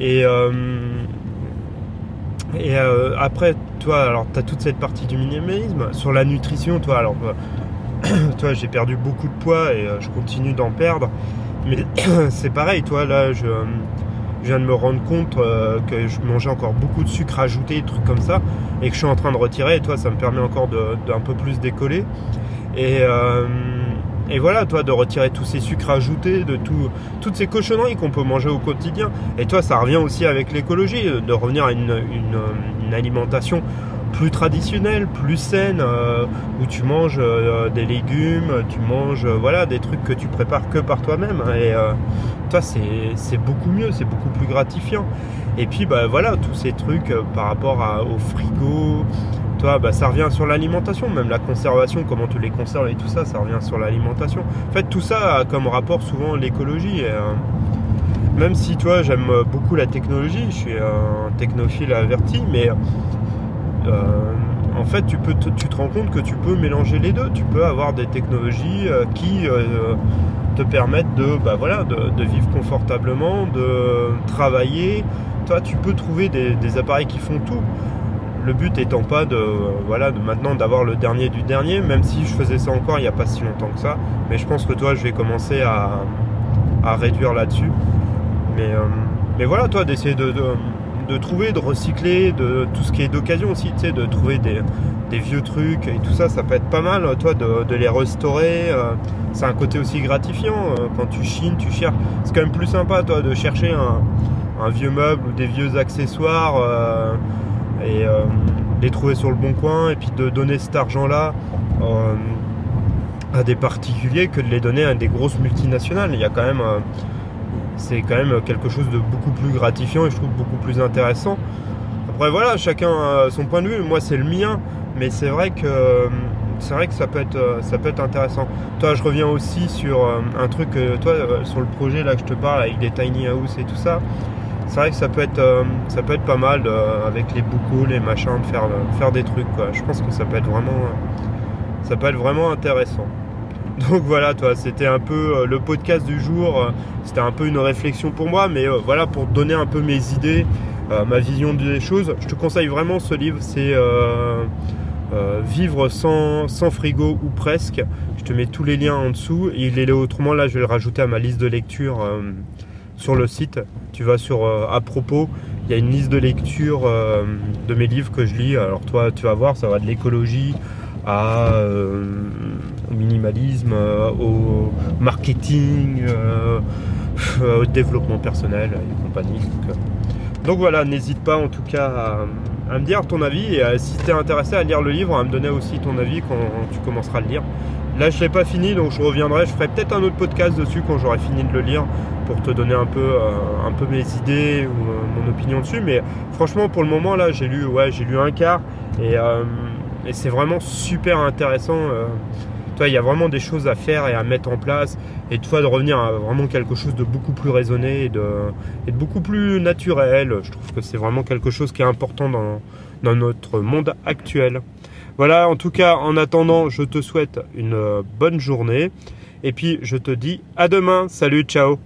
Et, 0.00 0.24
et 2.58 2.76
après, 3.18 3.54
toi, 3.80 4.02
alors 4.02 4.26
tu 4.32 4.38
as 4.38 4.42
toute 4.42 4.62
cette 4.62 4.76
partie 4.76 5.06
du 5.06 5.16
minimalisme. 5.16 5.92
Sur 5.92 6.12
la 6.12 6.24
nutrition, 6.24 6.80
toi, 6.80 6.98
alors 6.98 7.14
toi, 8.38 8.54
j'ai 8.54 8.68
perdu 8.68 8.96
beaucoup 8.96 9.28
de 9.28 9.44
poids 9.44 9.72
et 9.72 9.88
je 10.00 10.08
continue 10.10 10.52
d'en 10.52 10.70
perdre. 10.70 11.10
Mais 11.66 11.84
c'est 12.30 12.50
pareil, 12.50 12.82
toi, 12.82 13.04
là, 13.04 13.32
je 13.32 13.46
je 14.46 14.52
viens 14.52 14.60
de 14.60 14.64
me 14.64 14.74
rendre 14.74 15.02
compte 15.02 15.36
euh, 15.38 15.80
que 15.88 16.06
je 16.06 16.20
mangeais 16.20 16.50
encore 16.50 16.72
beaucoup 16.72 17.02
de 17.02 17.08
sucre 17.08 17.40
ajouté, 17.40 17.80
des 17.80 17.82
trucs 17.82 18.04
comme 18.04 18.20
ça, 18.20 18.40
et 18.80 18.88
que 18.88 18.92
je 18.92 18.98
suis 18.98 19.06
en 19.06 19.16
train 19.16 19.32
de 19.32 19.36
retirer, 19.36 19.76
et 19.76 19.80
toi, 19.80 19.96
ça 19.96 20.08
me 20.08 20.16
permet 20.16 20.40
encore 20.40 20.68
d'un 20.68 21.18
peu 21.18 21.34
plus 21.34 21.58
décoller. 21.58 22.04
Et, 22.76 22.98
euh, 23.00 23.46
et 24.30 24.38
voilà, 24.38 24.66
toi, 24.66 24.82
de 24.82 24.92
retirer 24.92 25.30
tous 25.30 25.44
ces 25.44 25.60
sucres 25.60 25.90
ajoutés, 25.90 26.44
de 26.44 26.56
tout, 26.56 26.90
toutes 27.20 27.36
ces 27.36 27.46
cochonneries 27.46 27.96
qu'on 27.96 28.10
peut 28.10 28.24
manger 28.24 28.48
au 28.48 28.58
quotidien. 28.58 29.10
Et 29.38 29.46
toi, 29.46 29.62
ça 29.62 29.78
revient 29.78 29.96
aussi 29.96 30.26
avec 30.26 30.52
l'écologie, 30.52 31.04
de 31.04 31.32
revenir 31.32 31.64
à 31.64 31.72
une, 31.72 32.02
une 32.86 32.94
alimentation 32.94 33.62
plus 34.16 34.30
traditionnelle, 34.30 35.06
plus 35.06 35.36
saine, 35.36 35.80
euh, 35.80 36.24
où 36.60 36.66
tu 36.66 36.82
manges 36.82 37.18
euh, 37.18 37.68
des 37.68 37.84
légumes, 37.84 38.64
tu 38.68 38.78
manges 38.80 39.26
euh, 39.26 39.36
voilà 39.38 39.66
des 39.66 39.78
trucs 39.78 40.02
que 40.04 40.14
tu 40.14 40.26
prépares 40.26 40.68
que 40.70 40.78
par 40.78 41.02
toi-même. 41.02 41.42
Et 41.60 41.72
toi, 42.50 42.60
c'est 42.62 43.38
beaucoup 43.38 43.70
mieux, 43.70 43.90
c'est 43.92 44.04
beaucoup 44.04 44.30
plus 44.30 44.46
gratifiant. 44.46 45.04
Et 45.58 45.66
puis, 45.66 45.86
bah 45.86 46.06
voilà, 46.06 46.36
tous 46.36 46.54
ces 46.54 46.72
trucs 46.72 47.14
par 47.34 47.46
rapport 47.46 48.06
au 48.10 48.18
frigo, 48.18 49.04
toi, 49.58 49.78
bah, 49.78 49.92
ça 49.92 50.08
revient 50.08 50.28
sur 50.30 50.46
l'alimentation, 50.46 51.08
même 51.08 51.28
la 51.28 51.38
conservation, 51.38 52.04
comment 52.08 52.26
tu 52.26 52.38
les 52.38 52.50
conserves 52.50 52.88
et 52.88 52.94
tout 52.94 53.08
ça, 53.08 53.24
ça 53.24 53.38
revient 53.38 53.60
sur 53.60 53.78
l'alimentation. 53.78 54.42
En 54.68 54.72
fait, 54.72 54.84
tout 54.84 55.00
ça 55.00 55.36
a 55.36 55.44
comme 55.44 55.66
rapport 55.66 56.02
souvent 56.02 56.34
l'écologie. 56.34 57.02
même 58.36 58.54
si, 58.54 58.76
toi, 58.76 59.02
j'aime 59.02 59.30
beaucoup 59.50 59.76
la 59.76 59.86
technologie, 59.86 60.46
je 60.50 60.54
suis 60.54 60.78
un 60.78 61.30
technophile 61.38 61.92
averti, 61.94 62.42
mais 62.50 62.70
euh, 63.86 64.32
en 64.76 64.84
fait, 64.84 65.06
tu, 65.06 65.16
peux 65.16 65.34
te, 65.34 65.48
tu 65.50 65.68
te 65.68 65.76
rends 65.76 65.88
compte 65.88 66.10
que 66.10 66.18
tu 66.18 66.34
peux 66.34 66.56
mélanger 66.56 66.98
les 66.98 67.12
deux. 67.12 67.30
Tu 67.32 67.44
peux 67.44 67.64
avoir 67.64 67.92
des 67.92 68.06
technologies 68.06 68.88
euh, 68.88 69.04
qui 69.14 69.46
euh, 69.48 69.94
te 70.56 70.62
permettent 70.62 71.14
de, 71.14 71.38
bah, 71.42 71.56
voilà, 71.58 71.84
de, 71.84 72.24
vivre 72.24 72.48
confortablement, 72.50 73.46
de 73.46 74.10
travailler. 74.26 75.04
Toi, 75.46 75.60
tu 75.60 75.76
peux 75.76 75.94
trouver 75.94 76.28
des, 76.28 76.78
appareils 76.78 77.06
qui 77.06 77.18
font 77.18 77.38
tout. 77.38 77.60
Le 78.46 78.52
but 78.52 78.78
étant 78.78 79.02
pas 79.02 79.24
de, 79.24 79.36
voilà, 79.86 80.12
de 80.12 80.20
maintenant 80.20 80.54
d'avoir 80.54 80.84
le 80.84 80.94
dernier 80.94 81.28
du 81.28 81.42
dernier, 81.42 81.80
même 81.80 82.04
si 82.04 82.24
je 82.24 82.32
faisais 82.32 82.58
ça 82.58 82.70
encore 82.70 82.98
il 82.98 83.02
n'y 83.02 83.08
a 83.08 83.12
pas 83.12 83.26
si 83.26 83.42
longtemps 83.42 83.70
que 83.74 83.80
ça. 83.80 83.96
Mais 84.30 84.38
je 84.38 84.46
pense 84.46 84.64
que 84.64 84.72
toi, 84.72 84.94
je 84.94 85.02
vais 85.02 85.12
commencer 85.12 85.62
à, 85.62 86.02
réduire 86.96 87.34
là-dessus. 87.34 87.70
Mais, 88.56 88.70
mais 89.38 89.44
voilà, 89.44 89.66
toi, 89.66 89.84
d'essayer 89.84 90.14
de 90.14 90.32
de 91.08 91.16
trouver, 91.16 91.52
de 91.52 91.58
recycler, 91.58 92.32
de 92.32 92.66
tout 92.74 92.82
ce 92.82 92.92
qui 92.92 93.02
est 93.02 93.08
d'occasion 93.08 93.50
aussi, 93.50 93.72
tu 93.72 93.86
sais, 93.86 93.92
de 93.92 94.06
trouver 94.06 94.38
des, 94.38 94.62
vieux 95.18 95.40
trucs 95.40 95.86
et 95.88 95.98
tout 96.02 96.12
ça, 96.12 96.28
ça 96.28 96.42
peut 96.42 96.54
être 96.54 96.68
pas 96.68 96.82
mal, 96.82 97.16
toi, 97.18 97.32
de, 97.34 97.74
les 97.74 97.88
restaurer. 97.88 98.70
Euh, 98.70 98.92
c'est 99.32 99.46
un 99.46 99.52
côté 99.52 99.78
aussi 99.78 100.00
gratifiant. 100.00 100.74
Euh, 100.78 100.88
quand 100.96 101.06
tu 101.06 101.22
chines, 101.24 101.56
tu 101.56 101.70
cherches. 101.70 101.94
C'est 102.24 102.34
quand 102.34 102.42
même 102.42 102.52
plus 102.52 102.66
sympa, 102.66 103.02
toi, 103.02 103.22
de 103.22 103.34
chercher 103.34 103.72
un, 103.72 104.68
vieux 104.70 104.90
meuble 104.90 105.28
ou 105.28 105.32
des 105.32 105.46
vieux 105.46 105.76
accessoires 105.78 106.56
euh, 107.86 108.24
et 108.80 108.82
les 108.82 108.90
trouver 108.90 109.14
sur 109.14 109.30
le 109.30 109.36
bon 109.36 109.52
coin 109.52 109.90
et 109.90 109.96
puis 109.96 110.10
de 110.16 110.28
donner 110.28 110.58
cet 110.58 110.76
argent-là 110.76 111.34
à 113.34 113.42
des 113.42 113.54
particuliers 113.54 114.28
que 114.28 114.40
de 114.40 114.48
les 114.48 114.60
donner 114.60 114.84
à 114.84 114.94
des 114.94 115.08
grosses 115.08 115.38
multinationales. 115.38 116.10
Il 116.12 116.20
y 116.20 116.24
a 116.24 116.28
quand 116.28 116.42
même 116.42 116.62
c'est 117.76 118.02
quand 118.02 118.16
même 118.16 118.40
quelque 118.42 118.68
chose 118.68 118.88
de 118.90 118.98
beaucoup 118.98 119.30
plus 119.30 119.50
gratifiant 119.50 120.06
et 120.06 120.10
je 120.10 120.16
trouve 120.16 120.30
beaucoup 120.30 120.56
plus 120.56 120.80
intéressant. 120.80 121.38
Après 122.08 122.30
voilà, 122.30 122.56
chacun 122.56 122.90
a 122.90 123.30
son 123.30 123.44
point 123.44 123.62
de 123.62 123.68
vue, 123.68 123.82
moi 123.82 124.00
c'est 124.00 124.16
le 124.16 124.24
mien, 124.24 124.60
mais 124.98 125.10
c'est 125.10 125.28
vrai 125.28 125.50
que 125.50 126.08
c'est 126.58 126.74
vrai 126.74 126.86
que 126.86 126.94
ça 126.94 127.06
peut 127.06 127.20
être, 127.20 127.58
ça 127.62 127.78
peut 127.78 127.88
être 127.88 128.00
intéressant. 128.00 128.48
Toi, 128.80 128.94
je 128.94 129.02
reviens 129.02 129.26
aussi 129.26 129.68
sur 129.68 130.06
un 130.38 130.48
truc, 130.48 130.70
toi, 131.00 131.14
sur 131.44 131.60
le 131.60 131.66
projet 131.66 132.02
là 132.02 132.14
que 132.14 132.20
je 132.20 132.24
te 132.24 132.34
parle 132.34 132.62
avec 132.62 132.78
des 132.78 132.90
tiny 132.90 133.26
house 133.26 133.56
et 133.58 133.64
tout 133.64 133.76
ça. 133.76 134.00
C'est 134.68 134.76
vrai 134.76 134.90
que 134.90 134.96
ça 134.96 135.08
peut 135.08 135.22
être, 135.22 135.64
ça 135.88 136.02
peut 136.02 136.14
être 136.14 136.24
pas 136.24 136.36
mal 136.36 136.62
avec 137.06 137.34
les 137.34 137.42
boucous, 137.42 137.86
les 137.86 138.00
machins, 138.00 138.40
de 138.42 138.46
faire, 138.46 138.68
faire 138.98 139.12
des 139.12 139.22
trucs. 139.22 139.46
Je 139.72 139.82
pense 139.82 140.02
que 140.02 140.10
ça 140.10 140.24
peut 140.24 140.36
être 140.36 140.48
vraiment, 140.48 140.88
ça 141.82 141.96
peut 141.96 142.08
être 142.08 142.16
vraiment 142.16 142.50
intéressant. 142.50 143.06
Donc 143.90 144.02
voilà, 144.02 144.34
toi, 144.34 144.54
c'était 144.54 144.86
un 144.86 144.98
peu 144.98 145.46
le 145.46 145.60
podcast 145.60 146.04
du 146.04 146.20
jour. 146.20 146.72
C'était 147.04 147.20
un 147.20 147.32
peu 147.32 147.46
une 147.46 147.58
réflexion 147.58 148.10
pour 148.10 148.28
moi, 148.28 148.48
mais 148.48 148.66
voilà, 148.84 149.06
pour 149.06 149.26
donner 149.26 149.54
un 149.54 149.66
peu 149.66 149.80
mes 149.80 150.12
idées, 150.12 150.44
ma 150.90 151.20
vision 151.20 151.54
des 151.54 151.80
choses. 151.80 152.14
Je 152.20 152.26
te 152.26 152.34
conseille 152.34 152.66
vraiment 152.66 152.98
ce 152.98 153.14
livre. 153.14 153.38
C'est 153.40 153.74
euh, 155.12 155.40
vivre 155.44 155.88
sans, 155.88 156.48
frigo 156.70 157.18
ou 157.22 157.28
presque. 157.28 157.82
Je 158.18 158.24
te 158.24 158.32
mets 158.32 158.46
tous 158.46 158.64
les 158.64 158.76
liens 158.76 158.96
en 158.96 159.10
dessous. 159.10 159.50
Il 159.56 159.78
est 159.78 159.90
autrement 159.90 160.34
là, 160.34 160.48
je 160.48 160.54
vais 160.54 160.60
le 160.60 160.66
rajouter 160.66 161.00
à 161.02 161.06
ma 161.06 161.20
liste 161.20 161.38
de 161.40 161.46
lecture 161.46 162.02
euh, 162.02 162.32
sur 162.96 163.14
le 163.14 163.26
site. 163.26 163.60
Tu 163.92 164.02
vas 164.04 164.18
sur 164.18 164.44
euh, 164.44 164.66
à 164.70 164.80
propos, 164.80 165.28
il 165.64 165.72
y 165.72 165.74
a 165.74 165.78
une 165.78 165.90
liste 165.90 166.10
de 166.10 166.18
lecture 166.18 166.82
de 167.66 167.74
mes 167.74 167.88
livres 167.88 168.12
que 168.12 168.24
je 168.24 168.36
lis. 168.36 168.56
Alors 168.56 168.80
toi, 168.80 169.10
tu 169.10 169.24
vas 169.24 169.34
voir, 169.34 169.56
ça 169.56 169.68
va 169.68 169.80
de 169.80 169.86
l'écologie 169.86 170.54
à 171.04 171.50
au 172.88 172.94
minimalisme, 172.94 173.74
au 174.20 174.72
marketing, 175.00 176.04
au 177.60 177.66
développement 177.66 178.18
personnel 178.18 178.70
et 178.74 179.02
compagnie. 179.02 179.40
Donc, 180.44 180.58
voilà, 180.58 180.84
n'hésite 180.84 181.18
pas 181.18 181.36
en 181.36 181.48
tout 181.48 181.62
cas 181.62 182.26
à 182.70 182.78
me 182.78 182.84
dire 182.84 183.06
ton 183.06 183.22
avis 183.22 183.54
et 183.54 183.64
euh, 183.64 183.78
si 183.78 183.96
tu 183.98 184.10
es 184.10 184.12
intéressé 184.12 184.54
à 184.54 184.62
lire 184.62 184.82
le 184.82 184.90
livre, 184.90 185.16
à 185.16 185.24
me 185.24 185.30
donner 185.30 185.48
aussi 185.48 185.78
ton 185.78 185.96
avis 185.98 186.20
quand 186.22 186.36
tu 186.72 186.78
commenceras 186.80 187.18
à 187.18 187.20
le 187.20 187.28
lire. 187.28 187.42
Là, 187.98 188.10
je 188.10 188.16
ne 188.16 188.22
l'ai 188.22 188.28
pas 188.28 188.44
fini, 188.44 188.74
donc 188.74 188.92
je 188.92 189.00
reviendrai. 189.00 189.46
Je 189.46 189.52
ferai 189.52 189.68
peut-être 189.68 189.94
un 189.94 190.02
autre 190.02 190.16
podcast 190.16 190.56
dessus 190.56 190.82
quand 190.86 190.98
j'aurai 190.98 191.18
fini 191.18 191.44
de 191.44 191.52
le 191.52 191.60
lire 191.60 191.84
pour 192.26 192.42
te 192.42 192.50
donner 192.50 192.74
un 192.74 192.86
peu, 192.86 193.00
euh, 193.00 193.30
un 193.66 193.72
peu 193.72 193.86
mes 193.86 194.04
idées 194.16 194.66
ou 194.66 194.90
euh, 194.90 195.22
mon 195.22 195.30
opinion 195.30 195.60
dessus. 195.60 195.80
Mais 195.80 196.02
franchement, 196.32 196.68
pour 196.68 196.82
le 196.82 196.88
moment, 196.88 197.16
là, 197.16 197.32
j'ai 197.32 197.48
lu, 197.48 197.64
ouais, 197.64 197.90
j'ai 197.92 198.04
lu 198.04 198.18
un 198.18 198.30
quart 198.32 198.60
et, 199.00 199.14
et 200.06 200.12
c'est 200.12 200.30
vraiment 200.30 200.60
super 200.60 201.18
intéressant 201.18 201.90
il 202.84 202.92
y 202.92 202.98
a 202.98 203.00
vraiment 203.00 203.28
des 203.28 203.40
choses 203.40 203.66
à 203.68 203.74
faire 203.74 204.06
et 204.08 204.12
à 204.12 204.22
mettre 204.22 204.50
en 204.50 204.58
place. 204.58 204.98
Et 205.30 205.38
toi, 205.38 205.60
de 205.60 205.66
revenir 205.66 205.98
à 205.98 206.12
vraiment 206.12 206.46
quelque 206.46 206.74
chose 206.74 206.94
de 206.94 207.04
beaucoup 207.04 207.32
plus 207.32 207.50
raisonné 207.50 208.04
et 208.04 208.08
de, 208.08 208.22
beaucoup 208.92 209.20
plus 209.20 209.60
naturel. 209.60 210.34
Je 210.42 210.50
trouve 210.50 210.72
que 210.72 210.80
c'est 210.82 210.98
vraiment 210.98 211.22
quelque 211.22 211.50
chose 211.50 211.72
qui 211.72 211.82
est 211.82 211.86
important 211.86 212.28
dans, 212.28 212.60
dans 213.02 213.16
notre 213.16 213.60
monde 213.60 213.94
actuel. 214.04 214.60
Voilà, 215.18 215.48
en 215.48 215.56
tout 215.56 215.70
cas, 215.70 215.96
en 215.96 216.16
attendant, 216.16 216.68
je 216.68 216.82
te 216.82 217.00
souhaite 217.00 217.40
une 217.54 218.02
bonne 218.18 218.38
journée. 218.38 218.90
Et 219.42 219.52
puis, 219.52 219.78
je 219.82 219.96
te 219.96 220.10
dis 220.10 220.42
à 220.56 220.68
demain. 220.68 221.06
Salut, 221.08 221.42
ciao 221.42 221.78